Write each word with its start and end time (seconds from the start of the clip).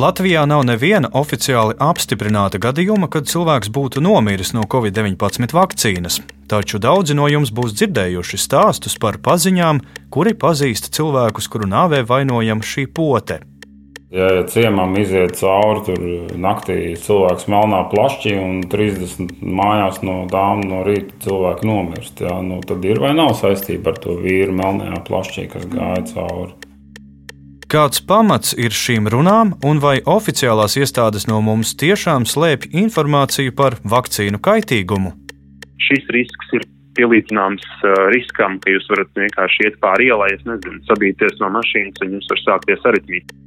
Latvijā 0.00 0.46
nav 0.48 0.62
neviena 0.64 1.10
oficiāli 1.18 1.74
apstiprināta 1.82 2.56
gadījuma, 2.62 3.08
kad 3.12 3.26
cilvēks 3.28 3.68
būtu 3.74 4.00
nomiris 4.00 4.54
no 4.56 4.62
covid-19 4.72 5.52
vakcīnas, 5.52 6.20
taču 6.48 6.78
daudzi 6.80 7.16
no 7.18 7.26
jums 7.28 7.50
būs 7.52 7.74
dzirdējuši 7.76 8.40
stāstus 8.40 8.96
par 9.02 9.18
paziņām, 9.26 9.82
kuri 10.14 10.32
pazīst 10.44 10.88
cilvēkus, 10.96 11.50
kuru 11.52 11.68
nāvē 11.68 12.00
vainojama 12.08 12.64
šī 12.64 12.86
pote. 12.96 13.42
Ja, 14.14 14.30
ja 14.38 14.46
ciemam 14.48 14.96
iziet 15.02 15.36
cauri 15.42 15.84
tur 15.90 16.00
naktī 16.46 16.78
cilvēks 17.04 17.50
melnā 17.52 17.82
plašķī 17.92 18.34
un 18.40 18.64
30 18.72 19.44
mājās 19.44 20.00
no 20.06 20.22
dāmas 20.32 20.70
no 20.70 20.80
rīta 20.88 21.26
cilvēki 21.26 21.68
nomirst, 21.68 22.24
jā, 22.24 22.40
nu, 22.46 22.62
tad 22.64 22.88
ir 22.88 23.04
vai 23.04 23.12
nav 23.20 23.36
saistība 23.42 23.92
ar 23.92 24.00
to 24.06 24.16
vīru 24.24 24.56
melnajā 24.64 25.04
plašķī, 25.10 25.48
kas 25.52 25.68
gāja 25.76 26.08
cauri. 26.14 26.69
Kāds 27.70 28.00
pamats 28.02 28.50
ir 28.58 28.74
šīm 28.74 29.06
runām, 29.14 29.52
un 29.62 29.78
vai 29.78 30.00
oficiālās 30.02 30.74
iestādes 30.80 31.28
no 31.30 31.36
mums 31.38 31.76
tiešām 31.78 32.24
slēpj 32.26 32.72
informāciju 32.80 33.54
par 33.54 33.76
vakcīnu 33.92 34.40
kaitīgumu? 34.42 35.12
Šis 35.86 36.10
risks 36.16 36.50
ir 36.58 36.66
pielīdzināms 36.98 37.62
uh, 37.62 37.94
riskam, 38.10 38.58
ka 38.58 38.74
jūs 38.74 38.90
varat 38.90 39.14
vienkārši 39.22 39.68
iet 39.68 39.78
pāri 39.86 40.10
ielai, 40.10 40.32
es 40.34 40.42
nezinu, 40.50 40.82
sabīties 40.90 41.38
no 41.38 41.52
mašīnas 41.60 42.02
un 42.02 42.18
jums 42.18 42.28
var 42.34 42.42
sākties 42.42 42.90
aritmija. 42.90 43.38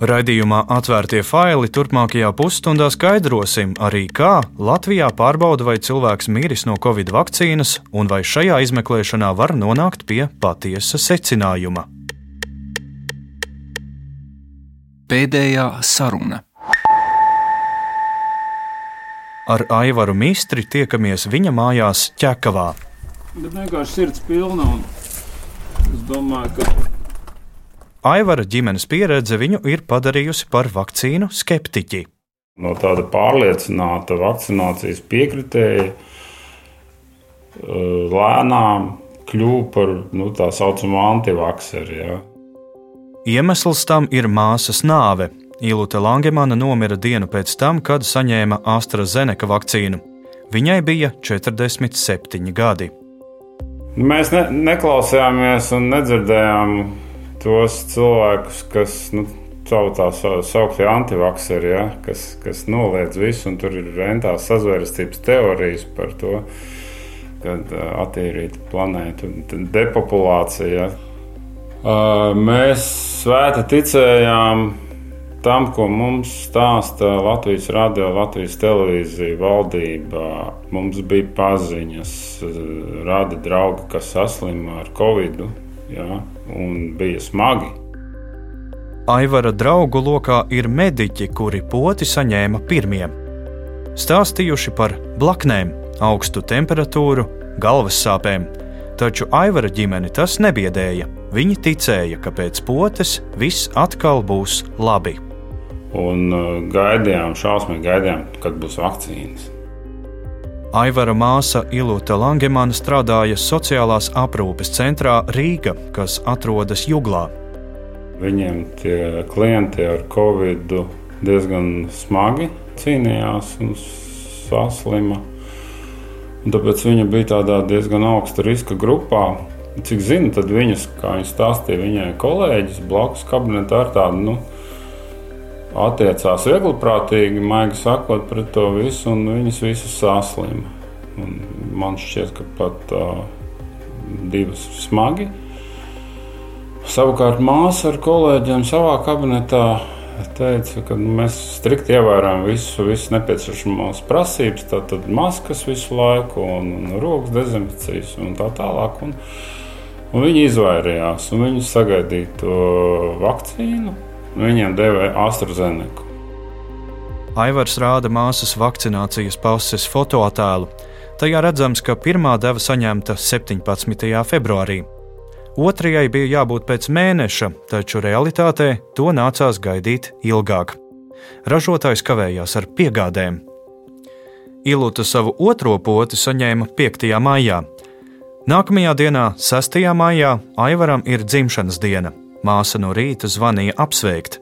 Raidījumā 0.00 0.62
atvērtie 0.78 1.26
faili 1.26 1.74
turpmākajā 1.74 2.30
pusstundā 2.38 2.86
skaidrosim 2.94 3.74
arī, 3.82 4.06
kā 4.06 4.44
Latvijā 4.62 5.10
pārbauda, 5.18 5.66
vai 5.66 5.80
cilvēks 5.82 6.30
miris 6.30 6.68
no 6.70 6.78
covid 6.78 7.10
vakcīnas, 7.18 7.80
un 7.90 8.06
vai 8.06 8.22
šajā 8.22 8.62
izmeklēšanā 8.62 9.34
var 9.34 9.58
nonākt 9.58 10.06
pie 10.06 10.28
patiesa 10.38 11.02
secinājuma. 11.02 11.90
Pēdējā 15.10 15.64
saruna. 15.82 16.36
Ar 19.50 19.64
Aivaru 19.74 20.14
Mistri 20.14 20.62
tiekamies 20.62 21.24
viņa 21.32 21.50
mājās 21.50 22.04
Čekavā. 22.20 22.68
Bet 23.34 23.50
vienkārši 23.56 23.96
sirds 23.96 24.22
pilna 24.28 24.68
un 24.76 24.84
es 25.90 26.04
domāju, 26.06 26.60
ka 26.60 26.70
Aivara 28.06 28.46
ģimenes 28.46 28.86
pieredze 28.86 29.34
viņu 29.36 29.64
ir 29.66 29.82
padarījusi 29.90 30.46
par 30.54 30.70
vakcīnu 30.70 31.32
skeptiķi. 31.34 32.04
No 32.62 32.76
tāda 32.78 33.02
pārliecināta 33.10 34.14
vakcinācijas 34.20 35.02
piekritēja 35.10 35.90
lēnām 38.14 38.90
kļuva 39.26 39.62
par 39.74 39.96
nu, 40.14 40.30
tā 40.38 40.52
saucamo 40.54 41.02
antivakceri. 41.10 41.98
Ja. 41.98 42.20
Iemesls 43.28 43.82
tam 43.84 44.06
ir 44.16 44.24
māsas 44.32 44.78
nāve. 44.80 45.26
Ilūte 45.60 46.00
Langemana 46.00 46.56
nomira 46.56 46.96
dienu 46.96 47.26
pēc 47.28 47.52
tam, 47.60 47.82
kad 47.84 48.00
saņēma 48.00 48.62
AstraZeneca 48.64 49.44
vakcīnu. 49.44 49.98
Viņai 50.54 50.78
bija 50.86 51.10
47 51.20 52.48
gadi. 52.56 52.88
Mēs 54.00 54.32
ne, 54.32 54.46
neklausījāmies 54.70 55.68
un 55.76 55.90
nedzirdējām 55.92 56.72
tos 57.44 57.76
cilvēkus, 57.92 58.62
kas 58.72 58.96
nu, 59.12 59.26
savu 59.68 59.92
tā 60.00 60.08
sauktie 60.16 60.88
antivakseri, 60.88 61.74
ja, 61.74 61.84
kas, 62.06 62.24
kas 62.40 62.64
noliedz 62.72 63.20
visu, 63.20 63.50
un 63.52 63.60
tur 63.60 63.76
ir 63.76 63.92
rentās 64.00 64.48
sazvērstības 64.48 65.20
teorijas 65.28 65.84
par 65.92 66.16
to, 66.16 66.40
kad 67.44 67.68
attīrīt 67.76 68.56
planētu, 68.72 69.28
depopulācija. 69.76 70.72
Ja. 70.88 71.09
Mēs 71.80 72.82
svēti 73.22 73.62
ticējām 73.70 74.64
tam, 75.40 75.70
ko 75.72 75.86
mums 75.88 76.28
stāsta 76.44 77.08
Latvijas 77.24 77.70
radio, 77.72 78.10
Latvijas 78.12 78.58
televīzija, 78.60 79.38
valdība. 79.40 80.24
Mums 80.74 81.00
bija 81.00 81.24
paziņas, 81.38 82.12
radi 83.08 83.40
draugi, 83.40 83.88
kas 83.94 84.12
saslima 84.12 84.82
ar 84.82 84.92
covid, 84.96 85.40
ja, 85.88 86.20
un 86.52 86.92
bija 87.00 87.20
smagi. 87.24 87.72
Aivara 89.10 89.50
draugu 89.50 90.04
lokā 90.04 90.44
ir 90.52 90.68
mediķi, 90.68 91.32
kuri 91.34 91.64
poti 91.64 92.04
saņēma 92.04 92.60
pirmie. 92.68 93.06
Stāstījuši 93.98 94.76
par 94.76 94.92
blaknēm, 95.18 95.72
augstu 96.04 96.44
temperatūru, 96.44 97.24
galvas 97.60 97.96
sāpēm, 98.04 98.44
taču 99.00 99.26
Aivara 99.32 99.70
ģimeni 99.72 100.12
tas 100.12 100.36
nebiedēja. 100.42 101.08
Viņi 101.34 101.56
ticēja, 101.64 102.18
ka 102.20 102.32
pēc 102.34 102.60
potes 102.66 103.18
viss 103.40 103.70
atkal 103.78 104.20
būs 104.26 104.60
labi. 104.78 105.16
Un 105.96 106.28
uh, 106.30 106.50
gaidījām, 106.70 107.34
šausmīgi 107.38 107.86
gaidījām, 107.88 108.26
kad 108.44 108.60
būs 108.60 108.76
vakcīnas. 108.78 109.48
Aivara 110.76 111.16
māsa 111.18 111.64
Ilūta 111.74 112.14
Langemana 112.14 112.76
strādāja 112.76 113.34
sociālās 113.34 114.12
aprūpes 114.14 114.70
centrā 114.76 115.16
Rīga, 115.34 115.74
kas 115.96 116.20
atrodas 116.30 116.84
Juglā. 116.86 117.24
Viņiem 118.20 118.60
tie 118.78 119.24
klienti 119.32 119.82
ar 119.88 120.04
covid 120.12 120.76
diezgan 121.26 121.88
smagi 121.90 122.46
cīnījās 122.78 123.56
un 123.64 123.74
saslima. 123.80 125.18
Un 126.40 126.54
tāpēc 126.54 126.84
viņa 126.86 127.04
bija 127.12 127.28
tādā 127.34 127.60
diezgan 127.68 128.04
augsta 128.08 128.44
riska 128.46 128.76
grupā. 128.80 129.24
Cik 129.86 130.00
zinu, 130.02 130.30
tad 130.34 130.48
viņas, 130.50 130.86
kā 131.00 131.14
viņa 131.18 131.28
stāstīja, 131.28 131.80
viņai 131.80 132.06
kolēģis 132.20 132.80
blakus 132.90 133.22
kabinetā 133.28 133.84
ar 133.84 133.92
tādu, 133.94 134.22
nu, 134.26 134.36
attiecās 135.78 136.46
viegliprātīgi, 136.48 137.44
maigi 137.44 137.78
sakot 137.78 138.26
pret 138.30 138.50
to 138.56 138.66
visu, 138.78 139.12
un 139.12 139.28
viņas 139.28 139.60
visas 139.62 139.94
saslima. 140.00 140.66
Un 141.20 141.36
man 141.76 142.00
šķiet, 142.00 142.32
ka 142.34 142.46
pat 142.58 142.96
uh, 142.96 143.22
divas 144.32 144.64
smagi. 144.80 145.28
Savukārt 146.90 147.42
māsa 147.44 147.92
ar 147.92 148.00
kolēģiem 148.02 148.64
savā 148.66 148.96
kabinetā 149.06 149.64
teica, 150.36 150.82
ka 150.88 150.96
mēs 150.98 151.38
strikt 151.56 151.88
ievērojam 151.92 152.44
visu, 152.48 152.84
visu 152.88 153.14
nepieciešamās 153.14 154.02
prasības, 154.08 154.66
tātad 154.72 155.08
maskas 155.08 155.64
visu 155.68 155.96
laiku, 155.96 156.44
un, 156.58 156.74
un 156.80 157.00
rokas 157.02 157.32
dezinfekcijas 157.38 158.18
un 158.20 158.36
tā 158.38 158.50
tālāk. 158.58 159.00
Un, 159.06 159.16
Un 160.10 160.24
viņi 160.26 160.40
izvairījās, 160.48 161.28
un 161.30 161.44
viņi 161.44 161.60
sagaidīja 161.62 162.30
to 162.40 162.54
vakcīnu. 163.20 163.92
Viņiem 164.34 164.74
deva 164.78 165.10
AstraZeneca. 165.26 166.06
Aivars 167.38 167.76
rāda 167.78 168.10
māsas 168.10 168.56
vakcinācijas 168.58 169.38
pases 169.38 169.86
fotoattēlu. 169.90 170.66
Tajā 171.20 171.42
redzams, 171.46 171.82
ka 171.84 171.94
pirmā 171.94 172.34
deva 172.42 172.58
saņemta 172.58 173.14
17. 173.14 174.10
februārī. 174.26 174.80
Otrajai 175.58 176.06
bija 176.12 176.38
jābūt 176.38 176.66
pēc 176.68 176.88
mēneša, 176.94 177.50
taču 177.70 178.02
realitātē 178.04 178.76
to 178.94 179.10
nācās 179.16 179.58
gaidīt 179.62 180.12
ilgāk. 180.22 180.76
Ražotājs 181.50 182.04
kavējās 182.06 182.56
ar 182.60 182.68
piegādēm. 182.76 183.40
Ilūta 184.68 185.04
savu 185.04 185.34
otro 185.40 185.78
poti 185.78 186.18
saņēma 186.20 186.68
5. 186.76 187.10
maijā, 187.18 187.62
Nākamajā 188.48 188.94
dienā, 188.96 189.24
6. 189.36 189.76
maijā, 189.94 190.38
Aivaram 190.56 191.02
ir 191.04 191.22
dzimšanas 191.22 191.76
diena. 191.78 192.10
Māsa 192.42 192.80
no 192.80 192.94
rīta 192.96 193.28
zvanīja 193.28 193.76
apsveikt. 193.76 194.38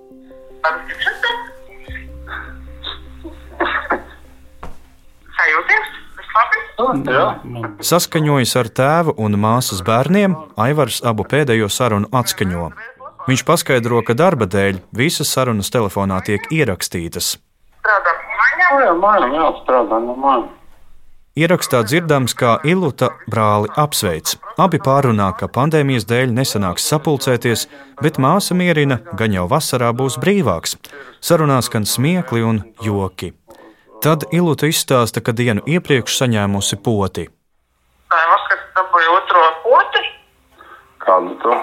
Saskaņojis 6.79 8.53
ar 8.61 8.69
tēvu 8.71 9.15
un 9.19 9.35
māsas 9.41 9.81
bērniem, 9.87 10.37
Aivars 10.61 11.01
abu 11.03 11.27
pēdējo 11.27 11.67
sarunu 11.73 12.07
atskaņo. 12.15 12.69
Viņš 13.29 13.43
paskaidro, 13.45 13.99
ka 14.07 14.15
darba 14.15 14.47
dēļ 14.47 14.79
visas 14.95 15.33
sarunas 15.35 15.73
telefonā 15.75 16.21
tiek 16.25 16.47
ierakstītas. 16.55 17.35
Strādā 17.83 18.15
no 18.15 18.39
mājām? 18.39 18.79
Jā, 18.85 18.93
mājām, 19.03 19.35
jā, 19.35 19.49
strādā 19.65 19.99
no 20.05 20.15
mājām. 20.23 20.47
Ierakstā 21.39 21.85
dzirdams, 21.87 22.33
kā 22.35 22.57
Iluta 22.67 23.13
brāli 23.31 23.71
apsveic. 23.79 24.33
Abi 24.59 24.81
pārunā, 24.83 25.29
ka 25.39 25.47
pandēmijas 25.47 26.09
dēļ 26.11 26.33
nesanāks 26.35 26.87
sapulcēties, 26.91 27.69
bet 28.03 28.19
māsa 28.19 28.59
mierina, 28.59 28.99
gan 29.19 29.35
jau 29.37 29.47
vasarā 29.51 29.93
būs 29.95 30.19
brīvāks. 30.19 30.75
Sarunās 31.23 31.71
skan 31.71 31.87
smiekli 31.87 32.43
un 32.43 32.65
joki. 32.83 33.38
Tad 33.99 34.29
Iluta 34.31 34.69
izstāsta, 34.71 35.19
ka 35.19 35.33
dienu 35.35 35.65
iepriekš 35.67 36.21
saņēmusi 36.21 36.77
poti. 36.87 37.25
Tā 38.07 38.19
ir 38.23 38.29
vasarā, 38.31 38.59
kad 38.61 38.77
dabūja 38.77 39.15
otro 39.17 39.41
poti. 39.65 40.03
Kādu 41.03 41.35
to? 41.43 41.57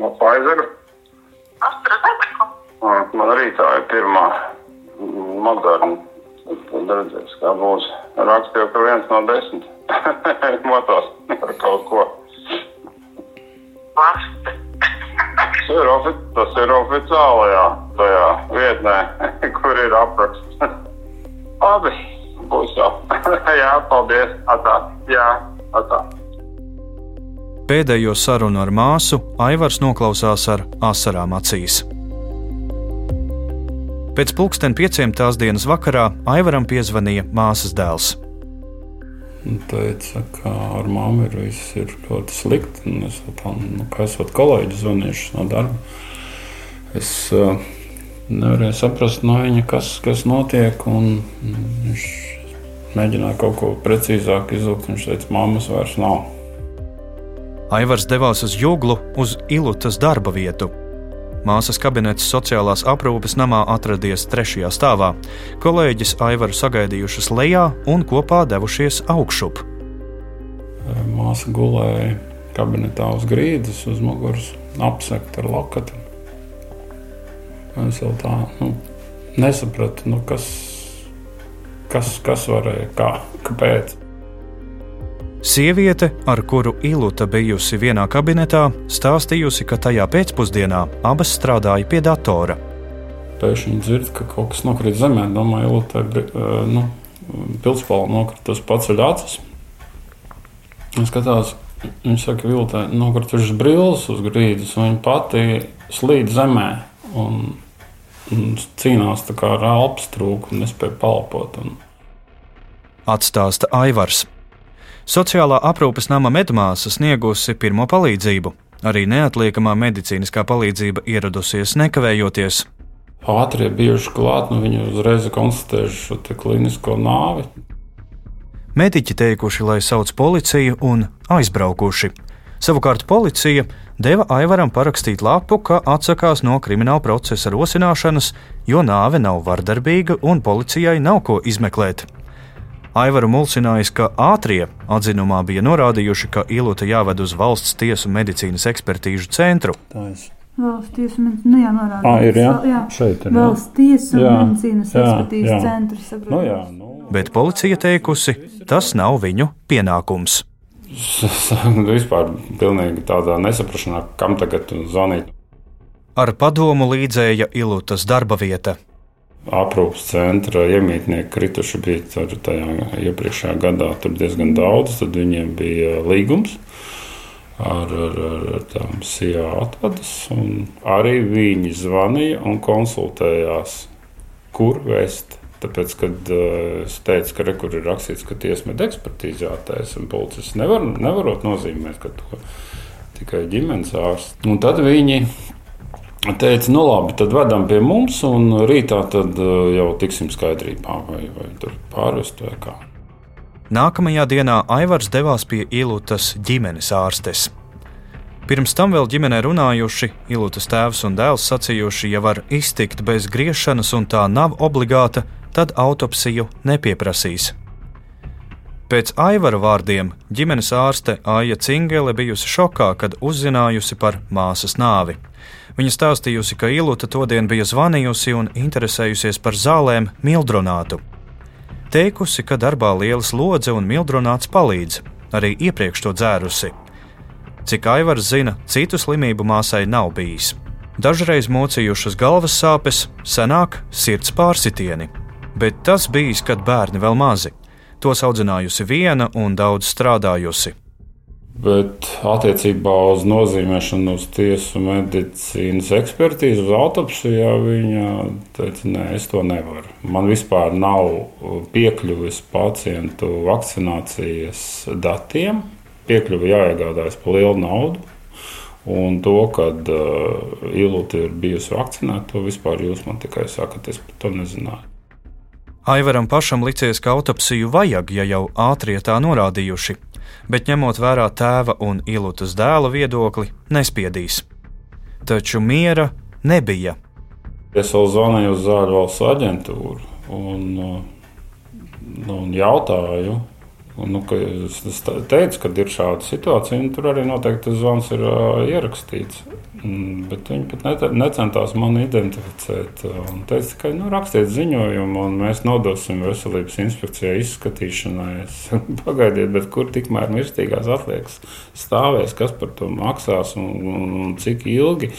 No 0.00 0.08
Pfizera? 0.16 0.64
AstraZeneca. 1.68 2.46
Man 3.12 3.32
arī 3.34 3.50
tā 3.58 3.66
ir 3.76 3.84
pirmā 3.92 4.24
moderna. 5.44 5.98
Tad 6.46 6.94
redzēs, 6.94 7.36
kā 7.42 7.52
būs. 7.60 7.90
Rakstīju, 8.16 8.72
ka 8.72 8.86
viens 8.86 9.12
no 9.12 9.20
desmit 9.28 9.68
motos 10.70 11.12
ar 11.36 11.54
kaut 11.60 11.86
ko. 11.92 12.06
Vaste. 14.00 14.56
Tas 15.36 15.70
ir, 15.76 15.92
ofi 15.92 16.16
tas 16.40 16.58
ir 16.64 16.72
oficiāli, 16.72 17.52
jā. 17.52 17.68
tajā 18.00 18.26
vietnē, 18.56 18.98
kur 19.60 19.84
ir 19.84 20.00
apraksts. 20.00 20.85
Labi, 21.62 21.92
būs 22.50 22.76
jau. 22.76 22.92
Jā, 23.62 23.72
paldies. 23.90 24.36
Atā. 24.52 24.76
Jā, 25.10 25.26
atā. 25.76 26.04
Pēdējo 27.66 28.12
sarunu 28.14 28.60
ar 28.62 28.70
māsu 28.70 29.18
Aivars 29.42 29.80
noklausās 29.82 30.46
ar 30.52 30.62
asarām 30.86 31.34
acīs. 31.34 31.80
Pēc 34.16 34.32
pulksten 34.38 34.72
pieciem 34.72 35.10
tās 35.12 35.36
dienas 35.36 35.66
vakarā 35.68 36.06
Aivaram 36.30 36.64
piezvanīja 36.64 37.26
māsas 37.36 37.74
dēls. 37.76 38.14
Viņa 39.42 39.66
teica, 39.70 40.22
ka 40.38 40.52
ar 40.78 40.88
mammu 40.88 41.26
ir 41.26 41.34
viss 41.42 41.74
ir 41.76 41.90
ļoti 42.06 42.34
slikti. 42.34 42.94
Es 43.06 43.18
tam, 43.42 43.60
nu, 43.76 43.84
kā 43.92 44.06
esot 44.06 44.32
kolēģi 44.34 44.80
zvanījuši 44.80 45.34
no 45.34 45.44
darba. 45.50 45.76
Es 46.96 47.10
uh, 47.34 47.60
nevarēju 48.28 48.76
saprast 48.76 49.26
no 49.26 49.38
viņa, 49.42 49.66
kas, 49.70 49.96
kas 50.04 50.24
notiek. 50.28 50.80
Viņš 50.86 52.06
mēģināja 52.96 53.36
kaut 53.40 53.58
ko 53.60 53.74
precīzāk 53.84 54.54
izlūgt. 54.56 54.88
Viņš 54.90 55.06
teica, 55.10 55.30
mammas 55.36 55.68
vairs 55.72 55.96
nav. 56.00 56.24
Aivars 57.74 58.06
devās 58.06 58.44
uz 58.46 58.54
Juglu, 58.54 58.98
uz 59.18 59.34
Ilutas 59.50 59.98
darba 59.98 60.30
vietu. 60.30 60.70
Māsas 61.46 61.78
kabinets 61.78 62.26
sociālās 62.26 62.82
aprūpes 62.90 63.36
namā 63.38 63.60
atradies 63.70 64.24
trešajā 64.30 64.70
stāvā. 64.74 65.12
Kolēģis 65.62 66.16
Aivaru 66.26 66.54
sagaidījušas 66.54 67.30
lejā 67.30 67.68
un 67.90 68.02
kopā 68.06 68.42
devušies 68.50 69.04
augšup. 69.10 69.62
Māsa 71.14 71.50
gulēja 71.54 72.16
kabinetā 72.56 73.12
uz 73.14 73.26
grīdas, 73.30 73.84
uz 73.90 74.02
muguras, 74.02 74.50
apsekta 74.82 75.42
ar 75.42 75.50
lakatu. 75.52 76.05
Es 77.84 78.00
jau 78.00 78.14
tā 78.16 78.32
nu, 78.60 78.72
nesapratu, 79.36 80.08
nu, 80.08 80.22
kas, 80.24 80.48
kas, 81.92 82.16
kas 82.24 82.46
varēja, 82.48 82.88
kā, 82.96 83.10
kāpēc. 83.44 83.96
Sieviete, 85.46 86.08
ar 86.26 86.40
kuru 86.48 86.72
Iluta 86.82 87.26
bijusi 87.30 87.76
vienā 87.78 88.06
kabinetā, 88.10 88.64
stāstījusi, 88.90 89.66
ka 89.68 89.76
tajā 89.78 90.06
pēcpusdienā 90.10 90.80
abas 91.06 91.36
strādāja 91.36 91.86
pie 91.86 92.00
datora. 92.02 92.56
Pēkšņi 93.42 93.76
dzird, 93.84 94.08
ka 94.16 94.24
kaut 94.30 94.54
kas 94.54 94.64
nokrīt 94.66 94.96
zemē. 94.98 95.28
Domāju, 95.36 95.68
Iluta 95.68 96.02
ir 96.02 96.32
nu, 96.72 96.86
pilspāla 97.62 98.08
nokritus 98.10 98.64
paceļ 98.66 99.04
acis. 99.06 99.36
Es 100.96 101.12
skatās, 101.12 101.52
viņa 102.02 102.18
saka, 102.24 102.40
ka 102.42 102.50
Iluta 102.50 102.86
nokritušas 102.88 103.52
brilles 103.60 104.08
uz 104.10 104.24
grīdas, 104.24 104.72
un 104.78 104.88
viņa 104.88 105.00
pati 105.04 105.46
slīd 105.92 106.32
zemē. 106.32 106.68
Un 107.16 107.42
cīnās 108.30 109.24
ar 109.30 109.64
elpas 109.64 110.08
trūkumu, 110.14 110.62
nespēja 110.62 110.96
palpot. 111.00 111.58
Un... 111.62 111.76
Atstāsta 113.06 113.70
Aivars. 113.70 114.24
Sociālā 115.06 115.60
aprūpes 115.62 116.08
nama 116.10 116.32
medmāsa 116.34 116.90
sniegusi 116.90 117.54
pirmo 117.54 117.86
palīdzību. 117.86 118.52
Arī 118.86 119.06
neatliekamā 119.08 119.76
medicīniskā 119.78 120.42
palīdzība 120.44 121.06
ieradusies 121.06 121.76
nekavējoties. 121.78 122.64
Ātrie 123.26 123.70
bijuši 123.72 124.12
klāt, 124.14 124.50
nu 124.52 124.60
viņi 124.62 124.82
uzreiz 124.90 125.30
konstatējuši 125.34 126.02
šo 126.02 126.18
klinisko 126.42 126.98
nāvi. 127.00 127.46
Mediķi 128.76 129.14
teikuši, 129.16 129.64
lai 129.64 129.78
sauc 129.80 130.10
policiju 130.18 130.76
un 130.84 131.06
aizbraukuši. 131.32 132.10
Savukārt 132.66 133.04
policija 133.06 133.62
deva 134.02 134.24
Aivaram 134.32 134.72
parakstīt 134.74 135.20
lapu, 135.22 135.60
ka 135.62 135.76
atsakās 135.86 136.40
no 136.42 136.56
krimināla 136.58 136.98
procesa 137.04 137.52
rosināšanas, 137.54 138.32
jo 138.66 138.80
nāve 138.82 139.20
nav 139.22 139.44
vardarbīga 139.46 140.16
un 140.26 140.40
policijai 140.42 140.96
nav 140.98 141.20
ko 141.28 141.36
izmeklēt. 141.46 142.02
Aivaru 142.98 143.28
mulsinājis, 143.30 143.92
ka 143.94 144.08
ātrie 144.18 144.64
atzinumā 144.90 145.44
bija 145.46 145.62
norādījuši, 145.62 146.30
ka 146.34 146.42
Ilūta 146.50 146.88
jāved 146.90 147.22
uz 147.22 147.36
valsts 147.38 147.76
tiesu 147.78 148.10
medicīnas 148.10 148.66
ekspertīžu 148.72 149.30
centru. 149.36 149.76
Valsts 149.94 150.90
tiesu 150.96 151.22
nu, 151.22 151.60
jā, 151.62 151.70
norāda, 151.70 152.02
ah, 152.02 152.26
ir, 152.26 152.42
jā? 152.42 152.50
Jā. 152.66 152.82
Šeit 152.98 153.28
ir. 153.28 153.36
Valsts 153.36 153.70
tiesu 153.78 154.24
medicīnas 154.24 154.90
jā, 154.90 155.06
ekspertīžu 155.06 155.54
jā. 155.54 155.62
centrs. 155.68 156.10
Nu, 156.26 156.42
jā, 156.42 156.58
nu. 156.74 156.92
Bet 157.14 157.30
policija 157.36 157.78
teikusi, 157.86 158.34
tas 158.66 158.90
nav 158.98 159.22
viņu 159.22 159.52
pienākums. 159.70 160.42
Vispār 161.92 162.34
pilnīgi 162.60 163.04
tādā 163.06 163.36
nesaprašanā, 163.42 164.02
kam 164.20 164.38
tagad 164.40 164.72
zvanīt. 164.90 165.32
Ar 166.16 166.32
padomu 166.32 166.88
līdzēja 166.94 167.50
Ilūtas 167.52 168.06
darba 168.08 168.38
vieta 168.40 168.78
aprūpas 169.46 170.08
centra 170.10 170.64
iemītnieki 170.66 171.30
krituši 171.30 171.80
bija 171.82 172.26
tajā 172.42 172.90
iepriekšējā 173.10 173.54
gadā 173.62 173.92
diezgan 174.06 174.54
daudz. 174.56 174.98
Tad 175.00 175.16
viņiem 175.16 175.52
bija 175.58 176.02
līgums 176.06 176.56
ar, 177.58 177.86
ar, 177.86 178.18
ar, 178.30 178.46
ar 178.58 178.66
tām 178.72 179.02
SIA 179.06 179.46
atvadas. 179.62 180.12
Arī 180.96 181.20
viņi 181.30 181.74
zvanīja 181.78 182.42
un 182.46 182.60
konsultējās, 182.64 183.84
kur 184.56 184.82
vēst. 184.86 185.38
Tāpēc, 185.62 185.92
kad 186.00 186.30
uh, 186.34 186.84
es 186.84 186.98
teicu, 187.06 187.32
ka 187.38 187.46
rekur 187.48 187.76
ir 187.78 187.86
rakstīts, 187.88 188.26
ka 188.28 188.36
tiesmeda 188.40 188.88
ekspertīze 188.88 189.46
jātaisa, 189.46 190.00
un 190.02 190.08
policists 190.12 190.56
nevar, 190.58 190.84
nevarot 190.84 191.46
nozīmēt, 191.46 192.00
ka 192.02 192.12
to 192.18 192.40
tikai 193.16 193.46
ģimenes 193.52 193.94
ārsts. 193.96 194.36
Un 194.44 194.60
tad 194.60 194.82
viņi 194.84 195.22
teica, 196.36 196.72
nu 196.74 196.82
labi, 196.84 197.14
tad 197.16 197.32
vedam 197.32 197.64
pie 197.70 197.80
mums, 197.80 198.20
un 198.28 198.50
rītā 198.68 199.00
tad 199.12 199.38
uh, 199.40 199.70
jau 199.72 199.88
tiksim 200.00 200.28
skaidrībā, 200.32 201.00
vai, 201.08 201.24
vai 201.38 201.48
tur 201.62 201.72
pārvest 201.94 202.44
vai 202.44 202.52
kā. 202.60 202.76
Nākamajā 203.72 204.28
dienā 204.30 204.60
Aivars 204.70 205.08
devās 205.10 205.42
pie 205.48 205.64
Ilūtas 205.74 206.36
ģimenes 206.38 206.92
ārstes. 206.94 207.48
Pirms 208.46 208.76
tam 208.78 208.92
vēl 208.94 209.08
ģimenē 209.10 209.40
runājuši, 209.42 210.12
Ilūtas 210.30 210.68
tēvs 210.70 211.00
un 211.08 211.16
dēls 211.18 211.48
sacījuši, 211.50 212.12
ja 212.12 212.20
var 212.22 212.44
iztikt 212.46 213.02
bez 213.02 213.26
griešanas 213.26 213.90
un 213.98 214.06
tā 214.06 214.22
nav 214.30 214.54
obligāta, 214.62 215.24
tad 215.56 215.72
autopsiju 215.80 216.50
nepieprasīs. 216.68 217.54
Pēc 218.86 219.16
Aivara 219.18 219.58
vārdiem 219.58 220.12
ģimenes 220.30 220.68
ārste 220.76 221.16
Aija 221.26 221.56
Cingele 221.58 222.12
bijusi 222.14 222.46
šokā, 222.46 222.92
kad 223.00 223.16
uzzinājusi 223.24 223.96
par 223.98 224.20
māsas 224.30 224.76
nāvi. 224.78 225.16
Viņa 225.76 225.94
stāstījusi, 225.96 226.58
ka 226.60 226.70
Ilūta 226.70 227.08
todien 227.10 227.48
bija 227.50 227.66
zvanījusi 227.66 228.36
un 228.36 228.52
interesējusies 228.54 229.40
par 229.42 229.58
zālēm 229.58 230.12
Mildronātu. 230.22 231.00
Teikusi, 231.90 232.44
ka 232.46 232.60
darbā 232.60 232.92
lielas 233.00 233.32
lodze 233.34 233.74
un 233.74 233.88
Mildronāts 233.90 234.52
palīdz, 234.52 235.02
arī 235.34 235.56
iepriekš 235.58 236.06
to 236.06 236.14
dzērusi. 236.14 236.72
Cik 237.66 237.90
Aivars 237.90 238.30
zina, 238.30 238.54
citu 238.70 239.00
slimību 239.02 239.42
māsai 239.42 239.82
nav 239.90 240.12
bijis. 240.14 240.54
Dažreiz 241.02 241.50
mocījušas 241.50 242.14
galvas 242.16 242.54
sāpes, 242.54 243.06
senāk 243.26 243.82
sirds 243.90 244.30
pārsitieni, 244.32 245.10
bet 245.56 245.84
tas 245.84 246.08
bijis, 246.12 246.44
kad 246.46 246.64
bērni 246.66 247.00
vēl 247.02 247.16
mazi. 247.18 247.52
Tos 248.00 248.22
audzinājusi 248.26 248.84
viena 248.84 249.30
un 249.34 249.56
daudz 249.56 249.88
strādājusi. 249.88 250.74
Bet 251.56 252.04
attiecībā 252.20 252.92
uz 253.14 253.22
nozīmēšanu, 253.24 254.18
uz 254.18 254.26
tiesu 254.34 254.80
medicīnas 254.84 255.88
ekspertīzi, 255.96 256.60
uz 256.66 256.72
autopsiju, 256.76 257.52
viņa 257.64 258.10
teica, 258.58 258.90
nē, 258.92 259.06
es 259.16 259.24
to 259.30 259.40
nevaru. 259.46 259.88
Man 260.04 260.28
vispār 260.28 260.76
nav 260.76 261.08
piekļuvis 261.72 262.42
pacientu 262.52 263.30
vakcinācijas 263.46 264.60
datiem. 265.00 265.62
Piekļuvi 266.06 266.52
jāiegādājas 266.52 267.16
par 267.22 267.38
lielu 267.38 267.56
naudu. 267.64 268.04
Un 268.86 269.16
to, 269.24 269.38
kad 269.56 269.88
uh, 269.90 270.60
Ilūta 270.76 271.24
ir 271.24 271.32
bijusi 271.40 271.72
vakcinēta, 271.72 272.28
to 272.34 272.44
vispār 272.44 272.84
jūs 272.84 273.02
man 273.08 273.16
tikai 273.22 273.48
sakat, 273.50 273.88
es 273.90 273.98
par 273.98 274.20
to 274.22 274.30
nezināju. 274.36 274.95
Aivaram 275.86 276.26
pašam 276.26 276.64
licies, 276.66 276.98
ka 277.00 277.14
autopsiju 277.14 277.70
vajag, 277.70 278.10
ja 278.10 278.24
jau 278.26 278.48
ātrie 278.58 278.98
tā 278.98 279.20
norādījuši 279.22 279.94
bet 280.50 280.68
ņemot 280.70 281.00
vērā 281.02 281.26
tēva 281.36 281.76
un 281.82 282.02
Ilūtas 282.06 282.54
dēla 282.58 282.90
viedokli, 282.92 283.50
nespiedīs. 283.72 284.42
Taču 285.26 285.60
miera 285.60 286.10
nebija. 286.46 286.96
Es 287.76 287.92
vēl 287.92 288.06
zvanīju 288.12 288.54
uz 288.54 288.62
Zāļu 288.64 288.96
valsts 288.96 289.24
aģentūru 289.26 290.12
un, 290.32 290.62
nu, 290.76 292.36
un 292.38 292.54
jautāju, 292.54 293.40
Nu, 293.96 294.20
es 294.28 294.98
teicu, 295.04 295.60
ka 295.62 295.70
ir 295.72 295.88
šāda 295.88 296.24
situācija, 296.26 296.78
un 296.82 296.90
tur 296.92 297.08
arī 297.14 297.22
noteikti 297.24 297.70
tas 297.70 297.78
zvans 297.80 298.10
ir 298.12 298.24
uh, 298.28 298.58
ierakstīts. 298.68 299.38
Mm, 299.76 300.26
bet 300.28 300.48
viņi 300.52 300.66
pat 300.68 301.04
necentās 301.16 301.72
mani 301.78 302.02
identificēt. 302.04 303.04
Viņi 303.06 303.44
teica, 303.48 303.78
ka 303.80 303.92
nu, 303.96 304.10
rakstiet 304.12 304.50
ziņojumu, 304.52 305.22
un 305.28 305.38
mēs 305.40 305.62
nodosim 305.64 306.20
veselības 306.26 306.76
inspekcijai 306.84 307.38
izskatīšanai. 307.40 308.34
Pagaidiet, 309.04 309.52
bet 309.54 309.70
kur 309.72 309.88
tikmēr 309.94 310.32
mirstīgās 310.34 310.90
atliekas 310.92 311.38
stāvēs, 311.76 312.36
kas 312.36 312.52
par 312.56 312.74
to 312.76 312.90
maksās 312.92 313.54
un, 313.60 313.70
un, 313.92 314.18
un 314.26 314.34
cik 314.42 314.66
ilgi. 314.72 315.12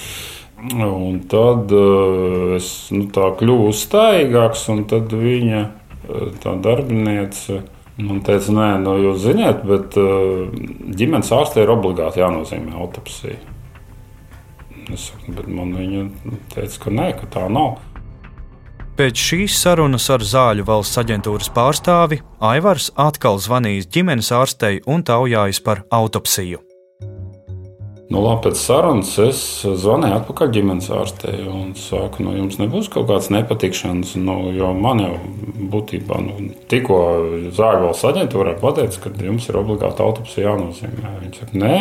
Un 0.57 1.17
tad 1.29 1.73
uh, 1.73 2.53
es 2.57 2.69
nu, 2.93 3.09
kļuvu 3.09 3.71
uzstājīgāks, 3.73 4.67
un 4.73 4.85
tad 4.89 5.17
viņa 5.17 5.65
tā 6.43 6.53
darbiniece 6.63 7.63
man 7.97 8.21
teica, 8.25 8.53
nē, 8.53 8.69
nu, 8.83 8.95
jūs 9.07 9.21
zināt, 9.25 9.63
bet 9.67 9.97
ģimenes 10.97 11.33
ārstē 11.33 11.65
ir 11.65 11.73
obligāti 11.73 12.21
jānozīmē 12.21 12.75
autopsija. 12.77 13.39
Es 14.93 15.09
saku, 15.09 15.33
bet 15.35 15.49
man 15.51 15.73
viņa 15.75 16.05
teica, 16.53 16.79
ka 16.85 16.93
nē, 16.93 17.09
ka 17.19 17.29
tā 17.33 17.47
nav. 17.51 17.79
Pēc 18.97 19.19
šīs 19.21 19.57
sarunas 19.61 20.07
ar 20.09 20.23
Zāļu 20.25 20.63
valsts 20.65 20.97
aģentūras 20.97 21.51
pārstāvi 21.53 22.17
Aivars 22.41 22.89
atkal 22.97 23.37
zvanījis 23.43 23.91
ģimenes 23.93 24.31
ārstei 24.33 24.79
un 24.89 25.05
taujājis 25.05 25.61
par 25.61 25.83
autopsiju. 25.93 26.66
Nu, 28.07 28.21
labi, 28.23 28.45
pēc 28.45 28.59
sarunas 28.61 29.09
es 29.19 29.39
zvanīju 29.67 30.15
atpakaļ 30.21 30.51
ģimenes 30.55 30.85
ārstei 30.95 31.41
un 31.51 31.73
saku, 31.75 32.23
nu, 32.23 32.37
jums 32.37 32.55
nebūs 32.61 32.87
kaut 32.93 33.09
kādas 33.09 33.27
nepatikšanas. 33.35 34.13
Nu, 34.21 34.37
jo 34.55 34.71
man 34.79 35.03
jau 35.03 35.11
būtībā 35.73 36.21
nu, 36.23 36.37
tikko 36.71 37.01
Zāļu 37.57 37.89
valsts 37.89 38.07
aģentūrā 38.07 38.55
pateica, 38.63 39.03
ka 39.03 39.13
jums 39.27 39.49
ir 39.51 39.59
obligāti 39.59 40.05
autopsija 40.07 40.53
jānozīmē. 40.53 41.13
Viņi 41.25 41.41
saka, 41.41 41.59
nē. 41.59 41.77